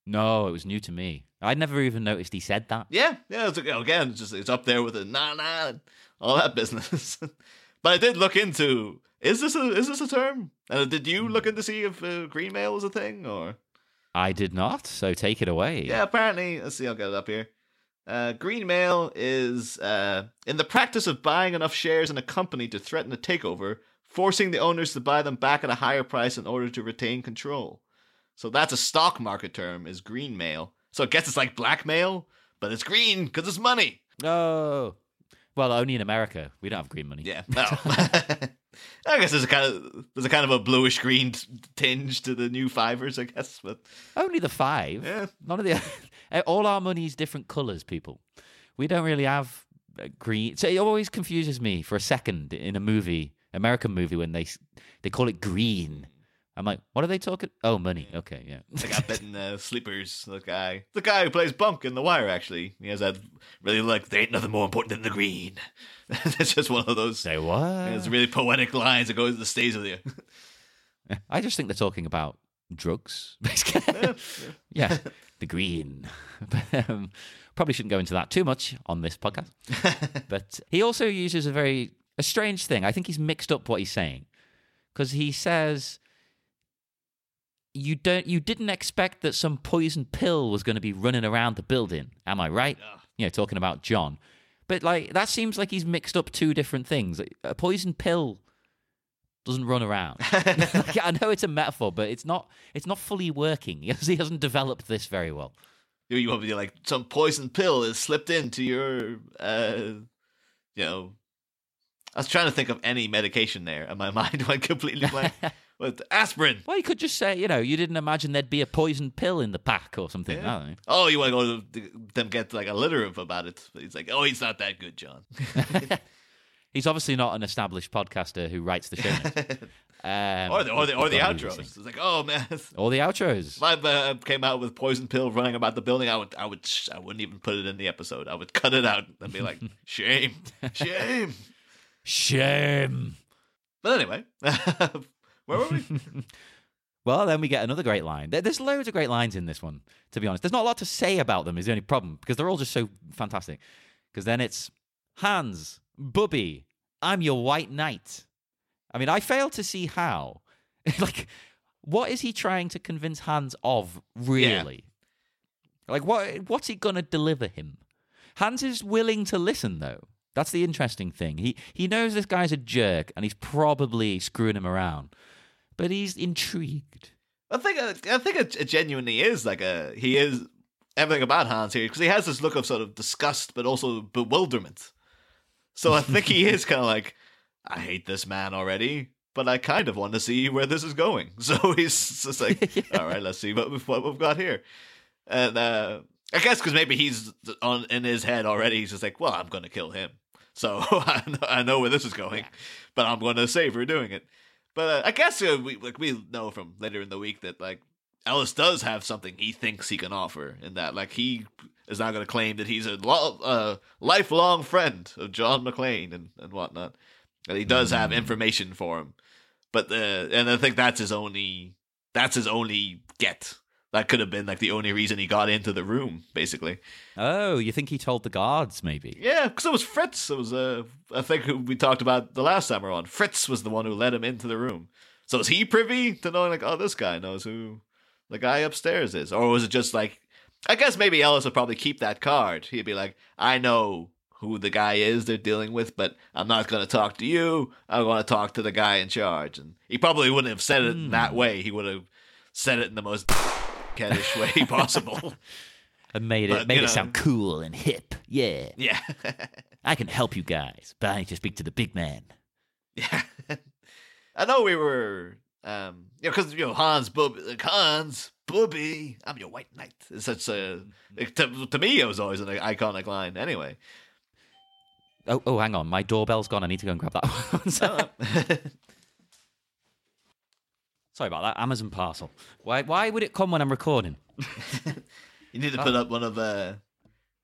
No, 0.08 0.48
it 0.48 0.52
was 0.52 0.64
new 0.64 0.80
to 0.80 0.90
me. 0.90 1.26
I'd 1.42 1.58
never 1.58 1.80
even 1.82 2.02
noticed 2.02 2.32
he 2.32 2.40
said 2.40 2.68
that. 2.68 2.86
yeah, 2.88 3.16
yeah. 3.28 3.48
It's, 3.48 3.58
again, 3.58 4.10
it's 4.10 4.18
just 4.18 4.32
it's 4.32 4.48
up 4.48 4.64
there 4.64 4.82
with 4.82 4.94
the 4.94 5.04
nah 5.04 5.34
nah, 5.34 5.72
all 6.20 6.36
that 6.36 6.54
business. 6.54 7.16
but 7.82 7.92
I 7.92 7.98
did 7.98 8.16
look 8.16 8.34
into 8.34 9.00
is 9.20 9.40
this 9.40 9.54
a 9.54 9.70
is 9.76 9.86
this 9.86 10.00
a 10.00 10.08
term? 10.08 10.50
And 10.70 10.90
did 10.90 11.06
you 11.06 11.28
look 11.28 11.46
into 11.46 11.62
see 11.62 11.82
if 11.82 12.02
uh, 12.02 12.26
green 12.26 12.52
mail 12.52 12.76
is 12.76 12.84
a 12.84 12.90
thing 12.90 13.26
or? 13.26 13.56
I 14.14 14.32
did 14.32 14.54
not, 14.54 14.86
so 14.86 15.12
take 15.12 15.42
it 15.42 15.48
away. 15.48 15.84
Yeah, 15.84 16.02
apparently. 16.02 16.60
Let's 16.60 16.76
see, 16.76 16.86
I'll 16.88 16.94
get 16.94 17.08
it 17.08 17.14
up 17.14 17.28
here. 17.28 17.48
Uh, 18.06 18.32
green 18.32 18.66
mail 18.66 19.12
is 19.14 19.78
uh, 19.78 20.28
in 20.46 20.56
the 20.56 20.64
practice 20.64 21.06
of 21.06 21.22
buying 21.22 21.52
enough 21.52 21.74
shares 21.74 22.10
in 22.10 22.16
a 22.16 22.22
company 22.22 22.66
to 22.68 22.78
threaten 22.78 23.12
a 23.12 23.18
takeover, 23.18 23.76
forcing 24.06 24.50
the 24.50 24.58
owners 24.58 24.94
to 24.94 25.00
buy 25.00 25.20
them 25.20 25.36
back 25.36 25.62
at 25.62 25.70
a 25.70 25.76
higher 25.76 26.02
price 26.02 26.38
in 26.38 26.46
order 26.46 26.70
to 26.70 26.82
retain 26.82 27.20
control. 27.20 27.82
So 28.38 28.50
that's 28.50 28.72
a 28.72 28.76
stock 28.76 29.18
market 29.18 29.52
term, 29.52 29.88
is 29.88 30.00
green 30.00 30.36
mail. 30.36 30.72
So 30.92 31.02
I 31.02 31.08
guess 31.08 31.26
it's 31.26 31.36
like 31.36 31.56
blackmail, 31.56 32.28
but 32.60 32.70
it's 32.70 32.84
green 32.84 33.24
because 33.24 33.48
it's 33.48 33.58
money. 33.58 34.00
No. 34.22 34.94
Well, 35.56 35.72
only 35.72 35.96
in 35.96 36.00
America. 36.00 36.52
We 36.60 36.68
don't 36.68 36.76
have 36.76 36.88
green 36.88 37.08
money. 37.08 37.24
Yeah. 37.24 37.42
No. 37.48 37.64
I 39.08 39.18
guess 39.18 39.32
there's 39.32 39.42
a 39.42 39.48
kind 39.48 39.66
of 39.66 40.04
there's 40.14 40.24
a 40.24 40.28
kind 40.28 40.44
of 40.44 40.52
a 40.52 40.60
bluish 40.60 41.00
green 41.00 41.32
tinge 41.74 42.22
to 42.22 42.36
the 42.36 42.48
new 42.48 42.68
fivers, 42.68 43.18
I 43.18 43.24
guess. 43.24 43.58
But 43.60 43.80
Only 44.16 44.38
the 44.38 44.48
five. 44.48 45.04
yeah, 45.04 45.26
None 45.44 45.58
of 45.58 45.66
the 45.66 45.82
all 46.46 46.64
our 46.64 46.80
money's 46.80 47.16
different 47.16 47.48
colors, 47.48 47.82
people. 47.82 48.20
We 48.76 48.86
don't 48.86 49.02
really 49.04 49.24
have 49.24 49.64
uh, 50.00 50.06
green. 50.20 50.56
So 50.56 50.68
it 50.68 50.78
always 50.78 51.08
confuses 51.08 51.60
me 51.60 51.82
for 51.82 51.96
a 51.96 52.00
second 52.00 52.52
in 52.52 52.76
a 52.76 52.80
movie, 52.80 53.34
American 53.52 53.90
movie, 53.94 54.14
when 54.14 54.30
they 54.30 54.46
they 55.02 55.10
call 55.10 55.26
it 55.26 55.40
green. 55.40 56.06
I'm 56.58 56.64
like, 56.64 56.80
what 56.92 57.04
are 57.04 57.08
they 57.08 57.18
talking? 57.18 57.50
Oh, 57.62 57.78
money. 57.78 58.08
Okay, 58.12 58.44
yeah. 58.44 58.82
I 58.82 58.88
got 58.88 59.06
bitten 59.06 59.36
uh, 59.36 59.58
sleepers. 59.58 60.24
The 60.26 60.40
guy, 60.40 60.86
the 60.92 61.00
guy 61.00 61.22
who 61.22 61.30
plays 61.30 61.52
Bunk 61.52 61.84
in 61.84 61.94
The 61.94 62.02
Wire. 62.02 62.28
Actually, 62.28 62.74
he 62.80 62.88
has 62.88 62.98
that 62.98 63.16
really 63.62 63.80
like 63.80 64.08
there 64.08 64.22
ain't 64.22 64.32
nothing 64.32 64.50
more 64.50 64.64
important 64.64 64.90
than 64.90 65.02
the 65.02 65.10
green. 65.10 65.52
it's 66.08 66.54
just 66.54 66.68
one 66.68 66.84
of 66.88 66.96
those. 66.96 67.20
Say 67.20 67.38
what? 67.38 67.92
It's 67.92 68.08
really 68.08 68.26
poetic 68.26 68.74
lines 68.74 69.06
that 69.06 69.14
goes 69.14 69.38
that 69.38 69.46
stays 69.46 69.76
with 69.76 69.86
you. 69.86 69.98
I 71.30 71.40
just 71.40 71.56
think 71.56 71.68
they're 71.68 71.76
talking 71.76 72.06
about 72.06 72.38
drugs. 72.74 73.36
Yeah, 73.72 74.14
yeah, 74.72 74.98
the 75.38 75.46
green. 75.46 76.08
But, 76.50 76.90
um, 76.90 77.10
probably 77.54 77.72
shouldn't 77.72 77.90
go 77.90 78.00
into 78.00 78.14
that 78.14 78.30
too 78.30 78.42
much 78.42 78.74
on 78.86 79.00
this 79.00 79.16
podcast. 79.16 79.50
but 80.28 80.58
he 80.70 80.82
also 80.82 81.06
uses 81.06 81.46
a 81.46 81.52
very 81.52 81.92
a 82.18 82.24
strange 82.24 82.66
thing. 82.66 82.84
I 82.84 82.90
think 82.90 83.06
he's 83.06 83.18
mixed 83.18 83.52
up 83.52 83.68
what 83.68 83.78
he's 83.78 83.92
saying 83.92 84.26
because 84.92 85.12
he 85.12 85.30
says 85.30 86.00
you 87.78 87.94
don't 87.94 88.26
you 88.26 88.40
didn't 88.40 88.70
expect 88.70 89.20
that 89.22 89.34
some 89.34 89.58
poison 89.58 90.04
pill 90.04 90.50
was 90.50 90.62
going 90.62 90.76
to 90.76 90.80
be 90.80 90.92
running 90.92 91.24
around 91.24 91.56
the 91.56 91.62
building. 91.62 92.10
Am 92.26 92.40
I 92.40 92.48
right? 92.48 92.76
Yeah. 92.78 93.00
You 93.18 93.26
know, 93.26 93.30
talking 93.30 93.58
about 93.58 93.82
John. 93.82 94.18
But 94.68 94.82
like 94.82 95.12
that 95.14 95.28
seems 95.28 95.56
like 95.58 95.70
he's 95.70 95.84
mixed 95.86 96.16
up 96.16 96.30
two 96.30 96.52
different 96.54 96.86
things. 96.86 97.20
A 97.44 97.54
poison 97.54 97.94
pill 97.94 98.38
doesn't 99.44 99.64
run 99.64 99.82
around. 99.82 100.20
Like, 100.32 100.98
I 101.02 101.10
know 101.20 101.30
it's 101.30 101.42
a 101.42 101.48
metaphor, 101.48 101.90
but 101.90 102.08
it's 102.08 102.24
not. 102.24 102.48
It's 102.74 102.86
not 102.86 102.98
fully 102.98 103.30
working. 103.30 103.80
He 103.82 103.88
hasn't- 103.88 104.08
he 104.08 104.16
hasn't 104.16 104.40
developed 104.40 104.88
this 104.88 105.06
very 105.06 105.32
well. 105.32 105.52
you 106.10 106.28
want 106.28 106.42
to 106.42 106.46
be 106.46 106.54
like 106.54 106.72
some 106.84 107.04
poison 107.04 107.48
pill 107.48 107.82
is 107.82 107.98
slipped 107.98 108.28
into 108.30 108.62
your, 108.62 109.16
uh, 109.40 109.74
you 110.76 110.84
know. 110.84 111.12
I 112.14 112.20
was 112.20 112.28
trying 112.28 112.46
to 112.46 112.52
think 112.52 112.68
of 112.68 112.80
any 112.82 113.06
medication 113.08 113.64
there, 113.64 113.84
and 113.84 113.98
my 113.98 114.10
mind 114.20 114.42
went 114.48 114.62
completely 114.62 115.06
blank. 115.08 115.32
With 115.78 116.02
aspirin. 116.10 116.62
Well, 116.66 116.76
you 116.76 116.82
could 116.82 116.98
just 116.98 117.16
say, 117.16 117.36
you 117.36 117.46
know, 117.46 117.58
you 117.58 117.76
didn't 117.76 117.96
imagine 117.96 118.32
there'd 118.32 118.50
be 118.50 118.60
a 118.62 118.66
poison 118.66 119.12
pill 119.12 119.40
in 119.40 119.52
the 119.52 119.60
pack 119.60 119.94
or 119.96 120.10
something. 120.10 120.36
Yeah. 120.36 120.56
I 120.56 120.58
don't 120.58 120.68
know. 120.70 120.74
Oh, 120.88 121.06
you 121.06 121.20
want 121.20 121.32
to 121.32 121.36
go 121.36 121.80
to 121.80 121.90
them 122.14 122.28
get 122.28 122.52
like 122.52 122.66
a 122.66 122.74
literative 122.74 123.18
about 123.18 123.46
it? 123.46 123.62
He's 123.74 123.94
like, 123.94 124.10
oh, 124.12 124.24
he's 124.24 124.40
not 124.40 124.58
that 124.58 124.80
good, 124.80 124.96
John. 124.96 125.22
He's 126.74 126.86
obviously 126.86 127.16
not 127.16 127.34
an 127.34 127.42
established 127.42 127.90
podcaster 127.90 128.48
who 128.48 128.62
writes 128.62 128.88
the 128.88 128.96
show. 128.96 129.10
Um, 130.04 130.52
or 130.52 130.62
the 130.62 130.72
or 130.72 130.86
the 130.86 130.94
or 130.94 131.08
the 131.08 131.18
outros. 131.18 131.58
It's 131.58 131.76
like, 131.76 131.98
oh 132.00 132.22
man, 132.22 132.46
Or 132.76 132.88
the 132.88 133.00
outros. 133.00 133.56
If 133.56 133.62
I 133.64 133.72
uh, 133.72 134.14
came 134.14 134.44
out 134.44 134.60
with 134.60 134.76
poison 134.76 135.08
pill 135.08 135.32
running 135.32 135.56
about 135.56 135.74
the 135.74 135.82
building, 135.82 136.08
I 136.08 136.16
would 136.16 136.36
I 136.36 136.46
would 136.46 136.60
I 136.94 137.00
wouldn't 137.00 137.20
even 137.20 137.40
put 137.40 137.56
it 137.56 137.66
in 137.66 137.78
the 137.78 137.88
episode. 137.88 138.28
I 138.28 138.36
would 138.36 138.52
cut 138.52 138.74
it 138.74 138.84
out 138.86 139.06
and 139.20 139.32
be 139.32 139.40
like, 139.40 139.58
shame, 139.84 140.36
shame. 140.72 141.34
Shame. 142.04 143.16
But 143.82 144.00
anyway, 144.00 144.24
where 145.48 145.58
were 145.58 145.68
we? 145.70 146.00
Well, 147.04 147.24
then 147.24 147.40
we 147.40 147.48
get 147.48 147.64
another 147.64 147.82
great 147.82 148.04
line. 148.04 148.28
There's 148.28 148.60
loads 148.60 148.86
of 148.86 148.92
great 148.92 149.08
lines 149.08 149.34
in 149.34 149.46
this 149.46 149.62
one, 149.62 149.80
to 150.12 150.20
be 150.20 150.26
honest. 150.26 150.42
There's 150.42 150.52
not 150.52 150.60
a 150.60 150.64
lot 150.64 150.76
to 150.78 150.84
say 150.84 151.20
about 151.20 151.46
them, 151.46 151.56
is 151.56 151.64
the 151.64 151.72
only 151.72 151.80
problem, 151.80 152.18
because 152.20 152.36
they're 152.36 152.50
all 152.50 152.58
just 152.58 152.72
so 152.72 152.90
fantastic. 153.12 153.60
Because 154.12 154.26
then 154.26 154.42
it's 154.42 154.70
Hans, 155.16 155.80
Bubby, 155.96 156.66
I'm 157.00 157.22
your 157.22 157.42
white 157.42 157.70
knight. 157.70 158.26
I 158.92 158.98
mean, 158.98 159.08
I 159.08 159.20
fail 159.20 159.48
to 159.50 159.64
see 159.64 159.86
how. 159.86 160.42
like, 160.98 161.28
what 161.80 162.10
is 162.10 162.20
he 162.20 162.30
trying 162.30 162.68
to 162.68 162.78
convince 162.78 163.20
Hans 163.20 163.56
of, 163.64 164.02
really? 164.14 164.84
Like, 165.88 166.04
what 166.04 166.50
what's 166.50 166.66
he 166.66 166.74
going 166.74 166.96
to 166.96 167.02
deliver 167.02 167.46
him? 167.46 167.78
Hans 168.36 168.62
is 168.62 168.84
willing 168.84 169.24
to 169.24 169.38
listen, 169.38 169.78
though. 169.78 170.08
That's 170.34 170.50
the 170.50 170.62
interesting 170.62 171.10
thing. 171.10 171.38
He 171.38 171.56
he 171.72 171.88
knows 171.88 172.12
this 172.12 172.26
guy's 172.26 172.52
a 172.52 172.58
jerk, 172.58 173.12
and 173.16 173.24
he's 173.24 173.32
probably 173.32 174.18
screwing 174.18 174.56
him 174.56 174.66
around, 174.66 175.16
but 175.78 175.90
he's 175.90 176.16
intrigued. 176.16 177.12
I 177.50 177.56
think 177.56 177.78
I 177.78 178.18
think 178.18 178.36
it, 178.36 178.56
it 178.56 178.66
genuinely 178.66 179.22
is 179.22 179.46
like 179.46 179.62
a 179.62 179.94
he 179.96 180.18
is 180.18 180.42
everything 180.98 181.22
about 181.22 181.46
Hans 181.46 181.72
here 181.72 181.86
because 181.86 182.00
he 182.00 182.08
has 182.08 182.26
this 182.26 182.42
look 182.42 182.56
of 182.56 182.66
sort 182.66 182.82
of 182.82 182.94
disgust 182.94 183.54
but 183.54 183.64
also 183.64 184.02
bewilderment. 184.02 184.92
So 185.74 185.94
I 185.94 186.02
think 186.02 186.26
he 186.26 186.46
is 186.48 186.66
kind 186.66 186.80
of 186.80 186.86
like 186.86 187.14
I 187.66 187.80
hate 187.80 188.04
this 188.04 188.26
man 188.26 188.52
already, 188.52 189.08
but 189.34 189.48
I 189.48 189.56
kind 189.56 189.88
of 189.88 189.96
want 189.96 190.12
to 190.12 190.20
see 190.20 190.50
where 190.50 190.66
this 190.66 190.84
is 190.84 190.92
going. 190.92 191.30
So 191.38 191.72
he's 191.72 192.22
just 192.22 192.40
like, 192.42 192.84
all 192.98 193.06
right, 193.06 193.22
let's 193.22 193.38
see 193.38 193.54
what 193.54 193.70
we've, 193.70 193.86
what 193.88 194.04
we've 194.04 194.18
got 194.18 194.36
here. 194.36 194.62
And 195.26 195.56
uh, 195.56 196.00
I 196.34 196.40
guess 196.40 196.58
because 196.58 196.74
maybe 196.74 196.96
he's 196.96 197.32
on 197.62 197.86
in 197.88 198.04
his 198.04 198.24
head 198.24 198.44
already. 198.44 198.80
He's 198.80 198.90
just 198.90 199.02
like, 199.02 199.20
well, 199.20 199.32
I'm 199.32 199.48
going 199.48 199.64
to 199.64 199.70
kill 199.70 199.90
him. 199.90 200.10
So 200.52 200.80
I 200.90 201.22
know, 201.26 201.48
I 201.48 201.62
know 201.62 201.80
where 201.80 201.90
this 201.90 202.04
is 202.04 202.12
going, 202.12 202.44
but 202.94 203.06
I'm 203.06 203.20
going 203.20 203.36
to 203.36 203.48
save 203.48 203.74
her 203.74 203.86
doing 203.86 204.10
it. 204.10 204.26
But 204.78 204.88
uh, 204.90 205.02
I 205.04 205.10
guess 205.10 205.42
uh, 205.42 205.58
we 205.60 205.74
like 205.74 205.98
we 205.98 206.24
know 206.30 206.52
from 206.52 206.74
later 206.78 207.02
in 207.02 207.08
the 207.08 207.18
week 207.18 207.40
that 207.40 207.60
like 207.60 207.80
Ellis 208.24 208.52
does 208.52 208.82
have 208.82 209.02
something 209.02 209.34
he 209.36 209.50
thinks 209.50 209.88
he 209.88 209.96
can 209.96 210.12
offer, 210.12 210.56
in 210.62 210.74
that 210.74 210.94
like 210.94 211.10
he 211.10 211.46
is 211.88 211.98
not 211.98 212.14
going 212.14 212.24
to 212.24 212.30
claim 212.30 212.58
that 212.58 212.68
he's 212.68 212.86
a 212.86 212.94
lo- 212.94 213.40
uh, 213.42 213.76
lifelong 213.98 214.62
friend 214.62 215.12
of 215.16 215.32
John 215.32 215.64
McClane 215.64 216.14
and 216.14 216.28
and 216.38 216.52
whatnot, 216.52 216.94
and 217.48 217.58
he 217.58 217.64
does 217.64 217.90
have 217.90 218.12
information 218.12 218.72
for 218.72 219.00
him. 219.00 219.14
But 219.72 219.90
uh, 219.90 220.28
and 220.30 220.48
I 220.48 220.56
think 220.56 220.76
that's 220.76 221.00
his 221.00 221.10
only 221.10 221.74
that's 222.14 222.36
his 222.36 222.46
only 222.46 223.00
get. 223.18 223.54
That 223.92 224.08
could 224.08 224.20
have 224.20 224.28
been 224.28 224.44
like 224.44 224.58
the 224.58 224.70
only 224.70 224.92
reason 224.92 225.18
he 225.18 225.26
got 225.26 225.48
into 225.48 225.72
the 225.72 225.82
room, 225.82 226.24
basically. 226.34 226.78
Oh, 227.16 227.56
you 227.56 227.72
think 227.72 227.88
he 227.88 227.96
told 227.96 228.22
the 228.22 228.30
guards, 228.30 228.82
maybe? 228.84 229.16
Yeah, 229.18 229.48
because 229.48 229.64
it 229.64 229.72
was 229.72 229.82
Fritz. 229.82 230.28
It 230.28 230.36
was 230.36 230.52
uh, 230.52 230.82
I 231.14 231.22
think 231.22 231.44
who 231.44 231.56
we 231.56 231.74
talked 231.74 232.02
about 232.02 232.34
the 232.34 232.42
last 232.42 232.68
time 232.68 232.82
we 232.82 232.88
were 232.88 232.94
on. 232.94 233.06
Fritz 233.06 233.48
was 233.48 233.62
the 233.62 233.70
one 233.70 233.86
who 233.86 233.94
led 233.94 234.12
him 234.12 234.24
into 234.24 234.46
the 234.46 234.58
room. 234.58 234.88
So 235.24 235.38
is 235.38 235.48
he 235.48 235.64
privy 235.64 236.14
to 236.14 236.30
knowing 236.30 236.50
like, 236.50 236.62
oh, 236.62 236.76
this 236.76 236.94
guy 236.94 237.18
knows 237.18 237.44
who 237.44 237.80
the 238.28 238.38
guy 238.38 238.58
upstairs 238.58 239.14
is, 239.14 239.32
or 239.32 239.48
was 239.48 239.64
it 239.64 239.70
just 239.70 239.94
like? 239.94 240.20
I 240.66 240.74
guess 240.74 240.98
maybe 240.98 241.22
Ellis 241.22 241.44
would 241.44 241.54
probably 241.54 241.76
keep 241.76 242.00
that 242.00 242.20
card. 242.20 242.66
He'd 242.66 242.84
be 242.84 242.94
like, 242.94 243.16
I 243.38 243.58
know 243.58 244.10
who 244.40 244.58
the 244.58 244.70
guy 244.70 244.94
is 244.94 245.24
they're 245.24 245.36
dealing 245.36 245.72
with, 245.72 245.96
but 245.96 246.16
I'm 246.34 246.48
not 246.48 246.68
going 246.68 246.82
to 246.82 246.88
talk 246.88 247.16
to 247.18 247.26
you. 247.26 247.72
I 247.88 248.02
want 248.02 248.26
to 248.26 248.34
talk 248.34 248.54
to 248.54 248.62
the 248.62 248.72
guy 248.72 248.96
in 248.96 249.08
charge. 249.08 249.58
And 249.58 249.74
he 249.88 249.98
probably 249.98 250.30
wouldn't 250.30 250.50
have 250.50 250.60
said 250.60 250.82
it 250.82 250.90
in 250.90 251.10
that 251.10 251.34
way. 251.34 251.62
He 251.62 251.70
would 251.70 251.86
have 251.86 252.04
said 252.52 252.80
it 252.80 252.88
in 252.88 252.96
the 252.96 253.02
most 253.02 253.28
caddish 253.98 254.36
way 254.40 254.64
possible. 254.66 255.34
I 256.14 256.18
made 256.20 256.50
it 256.50 256.54
But, 256.54 256.68
made 256.68 256.78
it 256.78 256.82
know- 256.82 256.86
sound 256.86 257.14
cool 257.14 257.60
and 257.60 257.74
hip. 257.74 258.14
Yeah, 258.28 258.70
yeah. 258.76 258.98
I 259.84 259.94
can 259.94 260.08
help 260.08 260.36
you 260.36 260.42
guys, 260.42 260.94
but 261.00 261.10
I 261.10 261.18
need 261.18 261.28
to 261.28 261.36
speak 261.36 261.56
to 261.56 261.62
the 261.62 261.70
big 261.70 261.94
man. 261.94 262.22
Yeah. 262.94 263.22
I 264.36 264.44
know 264.44 264.62
we 264.62 264.76
were, 264.76 265.38
um, 265.64 266.06
you 266.20 266.30
know, 266.30 266.36
because, 266.36 266.52
you 266.54 266.66
know, 266.66 266.72
Hans, 266.74 267.10
like, 267.16 267.60
Hans, 267.62 268.30
Bubby, 268.46 269.18
I'm 269.24 269.36
your 269.38 269.48
white 269.48 269.74
knight. 269.76 269.94
It's 270.10 270.24
such 270.24 270.48
a, 270.48 270.82
to, 271.16 271.66
to 271.66 271.78
me, 271.78 272.00
it 272.00 272.06
was 272.06 272.20
always 272.20 272.40
an 272.40 272.48
iconic 272.48 273.06
line 273.06 273.36
anyway. 273.36 273.76
Oh, 275.26 275.42
oh, 275.46 275.58
hang 275.58 275.74
on, 275.74 275.86
my 275.88 276.02
doorbell's 276.02 276.48
gone. 276.48 276.64
I 276.64 276.66
need 276.68 276.80
to 276.80 276.86
go 276.86 276.92
and 276.92 277.00
grab 277.00 277.12
that 277.12 277.26
one. 278.50 278.58
Sorry 281.18 281.26
about 281.26 281.42
that. 281.42 281.60
Amazon 281.60 281.90
parcel. 281.90 282.30
Why? 282.60 282.82
Why 282.82 283.10
would 283.10 283.24
it 283.24 283.32
come 283.32 283.50
when 283.50 283.60
I'm 283.60 283.72
recording? 283.72 284.14
you 285.52 285.60
need 285.60 285.72
to 285.72 285.82
put 285.82 285.96
up 285.96 286.08
one 286.08 286.22
of 286.22 286.38
uh, 286.38 286.74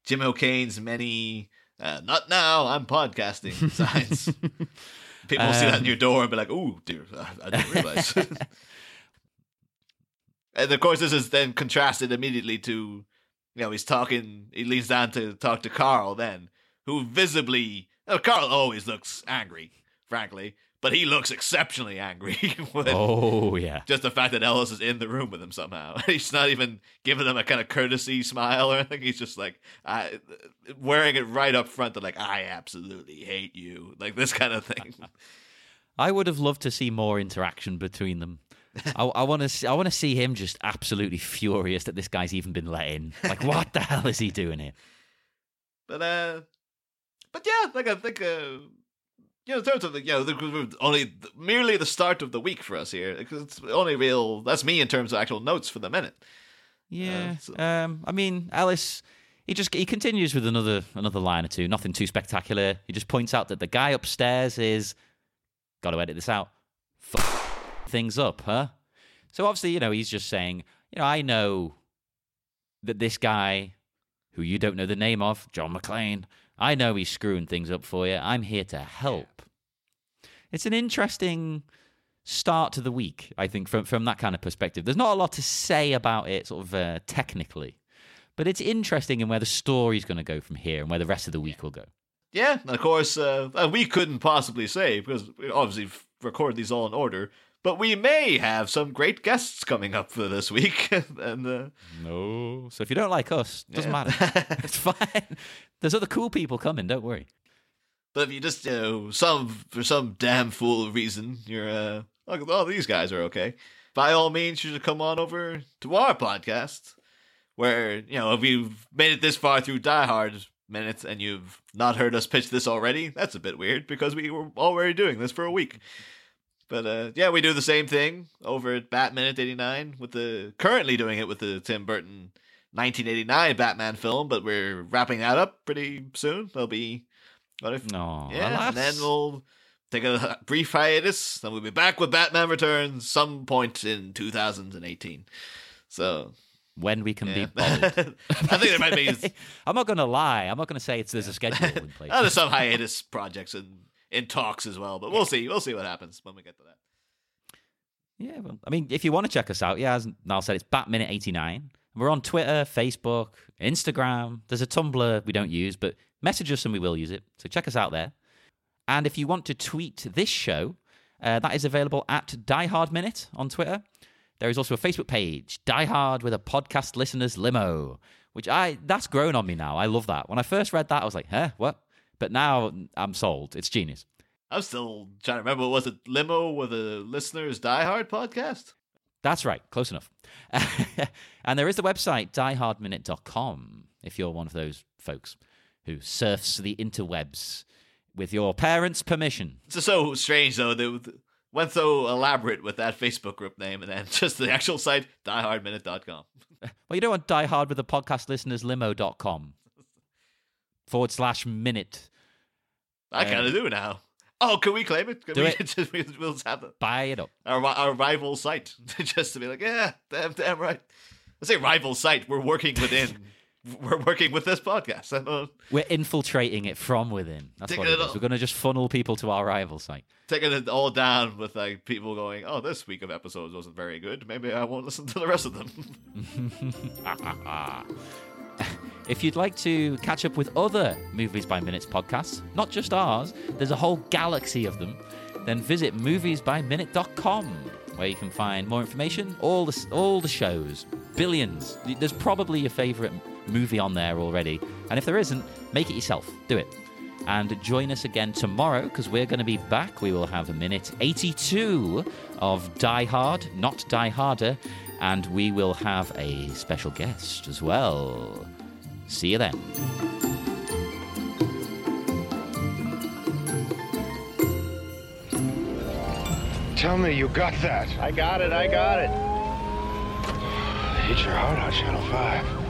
Jim 0.06 0.22
O'Kane's 0.22 0.80
many, 0.80 1.50
uh, 1.80 2.00
not 2.04 2.28
now, 2.28 2.68
I'm 2.68 2.86
podcasting 2.86 3.68
signs. 3.72 4.26
People 5.26 5.46
will 5.46 5.54
see 5.54 5.66
that 5.66 5.80
in 5.80 5.86
your 5.86 5.96
door 5.96 6.22
and 6.22 6.30
be 6.30 6.36
like, 6.36 6.52
"Oh 6.52 6.78
dear, 6.84 7.04
I, 7.16 7.26
I 7.46 7.50
didn't 7.50 7.74
realize." 7.74 8.16
and 10.54 10.70
of 10.70 10.78
course, 10.78 11.00
this 11.00 11.12
is 11.12 11.30
then 11.30 11.52
contrasted 11.52 12.12
immediately 12.12 12.58
to, 12.58 12.72
you 12.72 13.04
know, 13.56 13.72
he's 13.72 13.82
talking. 13.82 14.50
He 14.52 14.62
leans 14.62 14.86
down 14.86 15.10
to 15.12 15.32
talk 15.34 15.64
to 15.64 15.68
Carl, 15.68 16.14
then 16.14 16.48
who 16.86 17.02
visibly, 17.06 17.88
oh, 18.06 18.20
Carl 18.20 18.46
always 18.46 18.86
looks 18.86 19.24
angry, 19.26 19.72
frankly, 20.08 20.54
but 20.84 20.92
he 20.92 21.06
looks 21.06 21.30
exceptionally 21.30 21.98
angry 21.98 22.36
Oh 22.74 23.56
yeah. 23.56 23.80
just 23.86 24.02
the 24.02 24.10
fact 24.10 24.32
that 24.32 24.42
Ellis 24.42 24.70
is 24.70 24.82
in 24.82 24.98
the 24.98 25.08
room 25.08 25.30
with 25.30 25.40
him 25.40 25.50
somehow. 25.50 25.96
He's 26.06 26.30
not 26.30 26.50
even 26.50 26.78
giving 27.04 27.26
him 27.26 27.38
a 27.38 27.42
kind 27.42 27.58
of 27.58 27.68
courtesy 27.68 28.22
smile 28.22 28.70
or 28.70 28.76
anything. 28.76 29.00
He's 29.00 29.18
just 29.18 29.38
like 29.38 29.58
I, 29.86 30.20
wearing 30.78 31.16
it 31.16 31.22
right 31.22 31.54
up 31.54 31.68
front. 31.68 31.94
That 31.94 32.02
like 32.02 32.20
I 32.20 32.44
absolutely 32.44 33.24
hate 33.24 33.56
you, 33.56 33.94
like 33.98 34.14
this 34.14 34.34
kind 34.34 34.52
of 34.52 34.66
thing. 34.66 34.94
I 35.98 36.12
would 36.12 36.26
have 36.26 36.38
loved 36.38 36.60
to 36.62 36.70
see 36.70 36.90
more 36.90 37.18
interaction 37.18 37.78
between 37.78 38.18
them. 38.18 38.40
I, 38.94 39.04
I 39.04 39.22
want 39.22 39.48
to. 39.48 39.66
I 39.66 39.72
want 39.72 39.86
to 39.86 39.90
see 39.90 40.14
him 40.14 40.34
just 40.34 40.58
absolutely 40.62 41.16
furious 41.16 41.84
that 41.84 41.94
this 41.94 42.08
guy's 42.08 42.34
even 42.34 42.52
been 42.52 42.66
let 42.66 42.88
in. 42.88 43.14
Like, 43.22 43.42
what 43.42 43.72
the 43.72 43.80
hell 43.80 44.06
is 44.06 44.18
he 44.18 44.30
doing 44.30 44.58
here? 44.58 44.72
But 45.88 46.02
uh, 46.02 46.40
but 47.32 47.46
yeah, 47.46 47.70
like 47.72 47.88
I 47.88 47.94
think 47.94 48.20
uh, 48.20 48.58
you 49.46 49.54
know, 49.54 49.58
in 49.58 49.64
terms 49.64 49.84
of 49.84 49.92
the 49.92 50.00
you 50.00 50.12
know, 50.12 50.22
the, 50.24 50.76
only 50.80 51.14
merely 51.36 51.76
the 51.76 51.86
start 51.86 52.22
of 52.22 52.32
the 52.32 52.40
week 52.40 52.62
for 52.62 52.76
us 52.76 52.90
here. 52.90 53.14
Because 53.14 53.42
it's 53.42 53.60
only 53.70 53.96
real. 53.96 54.40
That's 54.42 54.64
me 54.64 54.80
in 54.80 54.88
terms 54.88 55.12
of 55.12 55.18
actual 55.20 55.40
notes 55.40 55.68
for 55.68 55.78
the 55.78 55.90
minute. 55.90 56.14
Yeah. 56.88 57.36
so- 57.38 57.54
Um. 57.58 58.00
I 58.04 58.12
mean, 58.12 58.48
Ellis. 58.52 59.02
He 59.46 59.52
just 59.52 59.74
he 59.74 59.84
continues 59.84 60.34
with 60.34 60.46
another 60.46 60.84
another 60.94 61.20
line 61.20 61.44
or 61.44 61.48
two. 61.48 61.68
Nothing 61.68 61.92
too 61.92 62.06
spectacular. 62.06 62.76
He 62.86 62.92
just 62.94 63.08
points 63.08 63.34
out 63.34 63.48
that 63.48 63.60
the 63.60 63.66
guy 63.66 63.90
upstairs 63.90 64.56
is. 64.58 64.94
Got 65.82 65.90
to 65.90 66.00
edit 66.00 66.14
this 66.16 66.30
out. 66.30 66.48
F- 67.14 67.84
things 67.88 68.18
up, 68.18 68.40
huh? 68.46 68.68
So 69.32 69.44
obviously, 69.44 69.72
you 69.72 69.80
know, 69.80 69.90
he's 69.90 70.08
just 70.08 70.28
saying, 70.30 70.64
you 70.90 70.98
know, 71.00 71.04
I 71.04 71.20
know 71.20 71.74
that 72.84 72.98
this 72.98 73.18
guy, 73.18 73.74
who 74.32 74.40
you 74.40 74.58
don't 74.58 74.76
know 74.76 74.86
the 74.86 74.96
name 74.96 75.20
of, 75.20 75.46
John 75.52 75.74
McClane, 75.74 76.24
I 76.58 76.74
know 76.74 76.94
he's 76.94 77.08
screwing 77.08 77.46
things 77.46 77.70
up 77.70 77.84
for 77.84 78.06
you. 78.06 78.16
I'm 78.16 78.42
here 78.42 78.64
to 78.64 78.78
help. 78.78 79.42
It's 80.52 80.66
an 80.66 80.72
interesting 80.72 81.62
start 82.24 82.72
to 82.74 82.80
the 82.80 82.92
week, 82.92 83.32
I 83.36 83.46
think, 83.46 83.68
from 83.68 83.84
from 83.84 84.04
that 84.04 84.18
kind 84.18 84.34
of 84.34 84.40
perspective. 84.40 84.84
There's 84.84 84.96
not 84.96 85.12
a 85.12 85.18
lot 85.18 85.32
to 85.32 85.42
say 85.42 85.92
about 85.92 86.28
it, 86.28 86.46
sort 86.46 86.64
of 86.64 86.74
uh, 86.74 86.98
technically, 87.06 87.76
but 88.36 88.46
it's 88.46 88.60
interesting 88.60 89.20
in 89.20 89.28
where 89.28 89.40
the 89.40 89.46
story's 89.46 90.04
going 90.04 90.18
to 90.18 90.24
go 90.24 90.40
from 90.40 90.56
here 90.56 90.80
and 90.80 90.90
where 90.90 90.98
the 90.98 91.06
rest 91.06 91.26
of 91.26 91.32
the 91.32 91.40
week 91.40 91.62
will 91.62 91.70
go. 91.70 91.84
Yeah, 92.32 92.58
and 92.60 92.70
of 92.70 92.80
course, 92.80 93.16
uh, 93.16 93.68
we 93.72 93.86
couldn't 93.86 94.18
possibly 94.18 94.66
say 94.66 95.00
because 95.00 95.28
we 95.38 95.50
obviously 95.50 95.84
f- 95.84 96.06
record 96.22 96.56
these 96.56 96.72
all 96.72 96.86
in 96.86 96.94
order. 96.94 97.30
But 97.64 97.78
we 97.78 97.94
may 97.96 98.38
have 98.38 98.68
some 98.70 98.92
great 98.92 99.22
guests 99.22 99.64
coming 99.64 99.94
up 99.94 100.10
for 100.12 100.28
this 100.28 100.50
week, 100.52 100.90
and 101.18 101.46
uh, 101.46 101.68
No, 102.02 102.68
so 102.70 102.82
if 102.82 102.90
you 102.90 102.94
don't 102.94 103.10
like 103.10 103.32
us, 103.32 103.64
it 103.68 103.74
doesn't 103.74 103.90
Yeah. 103.90 104.04
matter. 104.04 104.56
it's 104.62 104.76
fine. 104.76 105.36
There's 105.80 105.94
other 105.94 106.06
cool 106.06 106.30
people 106.30 106.58
coming. 106.58 106.86
Don't 106.86 107.02
worry. 107.02 107.26
but 108.14 108.28
if 108.28 108.34
you 108.34 108.38
just 108.40 108.64
you 108.66 108.70
know 108.70 109.10
some 109.10 109.48
for 109.70 109.82
some 109.82 110.14
damn 110.18 110.50
fool 110.50 110.92
reason 110.92 111.38
you're 111.46 111.68
uh, 111.68 112.02
like, 112.28 112.42
oh 112.46 112.64
these 112.64 112.86
guys 112.86 113.10
are 113.12 113.22
okay, 113.22 113.54
by 113.94 114.12
all 114.12 114.30
means 114.30 114.62
you 114.62 114.70
should 114.72 114.82
come 114.84 115.00
on 115.00 115.18
over 115.18 115.62
to 115.80 115.94
our 115.96 116.14
podcast, 116.14 116.94
where 117.56 117.96
you 118.00 118.18
know 118.18 118.34
if 118.34 118.44
you've 118.44 118.86
made 118.94 119.12
it 119.12 119.22
this 119.22 119.36
far 119.36 119.60
through 119.62 119.78
Die 119.80 120.06
Hard 120.06 120.34
minutes 120.68 121.04
and 121.04 121.20
you've 121.20 121.62
not 121.74 121.96
heard 121.96 122.14
us 122.14 122.26
pitch 122.26 122.50
this 122.50 122.68
already, 122.68 123.08
that's 123.08 123.34
a 123.34 123.40
bit 123.40 123.56
weird 123.58 123.86
because 123.86 124.14
we 124.14 124.30
were 124.30 124.50
already 124.56 124.92
doing 124.92 125.18
this 125.18 125.32
for 125.32 125.44
a 125.44 125.50
week. 125.52 125.78
But 126.74 126.86
uh, 126.86 127.12
yeah, 127.14 127.30
we 127.30 127.40
do 127.40 127.52
the 127.52 127.62
same 127.62 127.86
thing 127.86 128.26
over 128.44 128.74
at 128.74 128.90
Bat 128.90 129.14
Minute 129.14 129.38
89 129.38 129.94
with 129.96 130.10
the 130.10 130.54
currently 130.58 130.96
doing 130.96 131.20
it 131.20 131.28
with 131.28 131.38
the 131.38 131.60
Tim 131.60 131.86
Burton 131.86 132.32
1989 132.72 133.54
Batman 133.54 133.94
film, 133.94 134.26
but 134.26 134.42
we're 134.42 134.82
wrapping 134.82 135.20
that 135.20 135.38
up 135.38 135.64
pretty 135.66 136.06
soon. 136.14 136.50
There'll 136.52 136.66
be 136.66 137.04
what 137.60 137.74
if 137.74 137.88
No, 137.92 138.28
yeah, 138.32 138.66
and 138.66 138.76
then 138.76 138.94
we'll 138.98 139.44
take 139.92 140.02
a 140.02 140.40
brief 140.46 140.72
hiatus. 140.72 141.38
Then 141.38 141.52
we'll 141.52 141.60
be 141.60 141.70
back 141.70 142.00
with 142.00 142.10
Batman 142.10 142.48
Returns 142.48 143.08
some 143.08 143.46
point 143.46 143.84
in 143.84 144.12
2018. 144.12 145.26
So 145.86 146.32
when 146.74 147.04
we 147.04 147.14
can 147.14 147.28
yeah. 147.28 147.34
be 147.34 147.46
bold. 147.54 147.84
I 147.84 148.58
think 148.58 148.62
there 148.62 148.78
might 148.80 148.96
be 148.96 149.08
I'm 149.64 149.76
not 149.76 149.86
going 149.86 149.98
to 149.98 150.06
lie. 150.06 150.46
I'm 150.46 150.58
not 150.58 150.66
going 150.66 150.74
to 150.74 150.84
say 150.84 150.98
it's 150.98 151.12
there's 151.12 151.28
a 151.28 151.32
schedule 151.32 151.68
in 151.68 151.90
place. 151.90 152.10
there's 152.10 152.32
some 152.32 152.50
hiatus 152.50 153.00
projects 153.00 153.54
in 153.54 153.84
in 154.14 154.26
talks 154.26 154.66
as 154.66 154.78
well. 154.78 154.98
But 154.98 155.12
we'll 155.12 155.26
see. 155.26 155.48
We'll 155.48 155.60
see 155.60 155.74
what 155.74 155.84
happens 155.84 156.20
when 156.22 156.34
we 156.34 156.42
get 156.42 156.56
to 156.58 156.64
that. 156.64 156.76
Yeah, 158.18 158.40
well, 158.40 158.58
I 158.64 158.70
mean, 158.70 158.86
if 158.90 159.04
you 159.04 159.12
want 159.12 159.26
to 159.26 159.32
check 159.32 159.50
us 159.50 159.62
out, 159.62 159.78
yeah, 159.78 159.94
as 159.94 160.06
Niall 160.24 160.42
said, 160.42 160.56
it's 160.56 160.64
BatMinute89. 160.64 161.64
We're 161.96 162.10
on 162.10 162.22
Twitter, 162.22 162.64
Facebook, 162.64 163.34
Instagram. 163.60 164.40
There's 164.48 164.62
a 164.62 164.66
Tumblr 164.66 165.26
we 165.26 165.32
don't 165.32 165.50
use, 165.50 165.76
but 165.76 165.94
message 166.22 166.50
us 166.50 166.64
and 166.64 166.72
we 166.72 166.78
will 166.78 166.96
use 166.96 167.10
it. 167.10 167.22
So 167.38 167.48
check 167.48 167.68
us 167.68 167.76
out 167.76 167.92
there. 167.92 168.12
And 168.86 169.06
if 169.06 169.18
you 169.18 169.26
want 169.26 169.46
to 169.46 169.54
tweet 169.54 170.06
this 170.14 170.28
show, 170.28 170.76
uh, 171.22 171.38
that 171.38 171.54
is 171.54 171.64
available 171.64 172.04
at 172.08 172.36
Die 172.44 172.66
Hard 172.66 172.92
Minute 172.92 173.28
on 173.34 173.48
Twitter. 173.48 173.82
There 174.40 174.50
is 174.50 174.58
also 174.58 174.74
a 174.74 174.78
Facebook 174.78 175.06
page, 175.06 175.60
Die 175.64 175.84
Hard 175.84 176.22
with 176.22 176.34
a 176.34 176.38
podcast 176.38 176.96
listeners 176.96 177.38
limo, 177.38 177.98
which 178.32 178.48
I 178.48 178.78
that's 178.84 179.06
grown 179.06 179.34
on 179.34 179.46
me 179.46 179.54
now. 179.54 179.76
I 179.76 179.86
love 179.86 180.06
that. 180.08 180.28
When 180.28 180.38
I 180.38 180.42
first 180.42 180.72
read 180.72 180.88
that, 180.88 181.02
I 181.02 181.04
was 181.04 181.14
like, 181.14 181.28
huh, 181.30 181.50
what? 181.56 181.80
But 182.18 182.32
now 182.32 182.72
I'm 182.96 183.14
sold. 183.14 183.56
It's 183.56 183.68
genius. 183.68 184.06
I'm 184.50 184.62
still 184.62 185.08
trying 185.22 185.38
to 185.38 185.42
remember. 185.42 185.68
Was 185.68 185.86
it 185.86 185.96
limo 186.06 186.50
with 186.50 186.72
a 186.72 187.02
listeners 187.06 187.58
Die 187.58 187.84
Hard 187.84 188.08
podcast? 188.08 188.74
That's 189.22 189.44
right, 189.44 189.62
close 189.70 189.90
enough. 189.90 190.10
and 191.44 191.58
there 191.58 191.66
is 191.66 191.76
the 191.76 191.82
website, 191.82 192.32
diehardminute.com, 192.32 193.84
if 194.02 194.18
you're 194.18 194.30
one 194.30 194.46
of 194.46 194.52
those 194.52 194.84
folks 194.98 195.36
who 195.86 196.00
surfs 196.00 196.58
the 196.58 196.76
interwebs 196.76 197.64
with 198.14 198.34
your 198.34 198.52
parents' 198.54 199.02
permission. 199.02 199.60
It's 199.66 199.82
so 199.82 200.14
strange, 200.14 200.56
though. 200.56 200.74
They 200.74 201.00
went 201.52 201.72
so 201.72 202.06
elaborate 202.08 202.62
with 202.62 202.76
that 202.76 203.00
Facebook 203.00 203.36
group 203.36 203.58
name 203.58 203.82
and 203.82 203.90
then 203.90 204.04
just 204.10 204.36
the 204.36 204.50
actual 204.50 204.76
site, 204.76 205.06
diehardminute.com. 205.24 206.24
Well, 206.62 206.70
you 206.90 207.00
don't 207.00 207.10
want 207.10 207.26
Die 207.26 207.46
Hard 207.46 207.70
with 207.70 207.76
the 207.76 207.84
podcast 207.84 208.28
listeners 208.28 208.62
limo.com 208.62 209.54
forward 210.86 211.10
slash 211.10 211.46
minute. 211.46 212.08
I 213.12 213.24
kind 213.24 213.46
of 213.46 213.46
um, 213.46 213.52
do 213.52 213.70
now. 213.70 214.00
Oh, 214.40 214.58
can 214.58 214.72
we 214.72 214.84
claim 214.84 215.08
it? 215.08 215.24
Can 215.24 215.34
Do 215.34 215.42
we 215.42 215.48
it. 215.48 215.58
just 215.66 215.92
we'll 216.18 216.32
just 216.32 216.46
have 216.46 216.62
it. 216.64 216.78
Buy 216.78 217.04
it 217.04 217.20
up. 217.20 217.30
our, 217.46 217.64
our 217.64 217.94
rival 217.94 218.36
site 218.36 218.74
just 218.98 219.32
to 219.34 219.40
be 219.40 219.46
like, 219.46 219.60
yeah, 219.60 219.92
damn, 220.10 220.32
damn 220.32 220.58
right. 220.58 220.80
I 221.42 221.46
say 221.46 221.56
rival 221.56 221.94
site. 221.94 222.28
We're 222.28 222.40
working 222.40 222.74
within. 222.80 223.18
we're 223.80 223.98
working 223.98 224.32
with 224.32 224.44
this 224.44 224.60
podcast. 224.60 225.48
We're 225.70 225.84
infiltrating 225.88 226.66
it 226.66 226.76
from 226.76 227.10
within. 227.10 227.50
That's 227.58 227.70
Taking 227.70 227.84
what 227.84 227.92
it 227.92 228.00
it 228.00 228.02
is. 228.08 228.14
We're 228.14 228.20
going 228.20 228.32
to 228.32 228.38
just 228.38 228.54
funnel 228.54 228.88
people 228.88 229.16
to 229.16 229.30
our 229.30 229.46
rival 229.46 229.78
site. 229.78 230.04
taking 230.28 230.52
it 230.52 230.68
all 230.68 230.90
down 230.90 231.38
with 231.38 231.56
like 231.56 231.84
people 231.84 232.14
going, 232.14 232.44
oh, 232.44 232.60
this 232.60 232.86
week 232.86 233.02
of 233.02 233.10
episodes 233.10 233.54
wasn't 233.54 233.76
very 233.76 234.00
good. 234.00 234.28
Maybe 234.28 234.52
I 234.52 234.64
won't 234.64 234.84
listen 234.84 235.06
to 235.06 235.18
the 235.18 235.26
rest 235.26 235.46
of 235.46 235.54
them. 235.54 235.70
If 239.06 239.22
you'd 239.22 239.36
like 239.36 239.54
to 239.56 239.98
catch 239.98 240.24
up 240.24 240.36
with 240.36 240.56
other 240.56 240.96
Movies 241.12 241.44
by 241.44 241.60
Minutes 241.60 241.84
podcasts, 241.84 242.40
not 242.54 242.70
just 242.70 242.94
ours, 242.94 243.34
there's 243.58 243.70
a 243.70 243.76
whole 243.76 243.96
galaxy 244.08 244.64
of 244.64 244.78
them, 244.78 244.96
then 245.44 245.60
visit 245.60 245.94
moviesbyminute.com 245.94 247.46
where 247.96 248.08
you 248.08 248.16
can 248.16 248.30
find 248.30 248.66
more 248.66 248.80
information, 248.80 249.36
all 249.40 249.66
the, 249.66 249.86
all 249.90 250.20
the 250.20 250.28
shows, 250.28 250.86
billions. 251.16 251.76
There's 251.98 252.12
probably 252.12 252.60
your 252.60 252.70
favorite 252.70 253.12
movie 253.46 253.78
on 253.78 253.94
there 253.94 254.18
already. 254.18 254.58
And 254.90 254.98
if 254.98 255.04
there 255.04 255.18
isn't, 255.18 255.44
make 255.72 255.90
it 255.90 255.94
yourself. 255.94 256.28
Do 256.48 256.56
it. 256.56 256.66
And 257.26 257.62
join 257.62 257.90
us 257.90 258.04
again 258.04 258.32
tomorrow 258.32 258.82
because 258.82 259.08
we're 259.08 259.26
going 259.26 259.38
to 259.38 259.44
be 259.44 259.58
back. 259.58 260.02
We 260.02 260.12
will 260.12 260.26
have 260.26 260.50
a 260.50 260.54
minute 260.54 260.92
82 261.00 262.04
of 262.38 262.78
Die 262.78 263.04
Hard, 263.04 263.46
not 263.54 263.84
Die 263.88 264.08
Harder, 264.08 264.58
and 265.00 265.26
we 265.26 265.52
will 265.52 265.74
have 265.74 266.10
a 266.16 266.48
special 266.50 266.90
guest 266.90 267.48
as 267.48 267.62
well. 267.62 268.46
See 269.06 269.28
you 269.28 269.38
then. 269.38 269.52
Tell 276.76 276.98
me 276.98 277.12
you 277.12 277.28
got 277.28 277.54
that. 277.62 277.88
I 277.98 278.10
got 278.10 278.40
it, 278.40 278.52
I 278.52 278.66
got 278.66 278.98
it. 278.98 279.10
Hit 281.06 281.24
your 281.24 281.34
heart 281.34 281.58
on 281.58 281.72
Channel 281.72 282.02
5. 282.10 282.63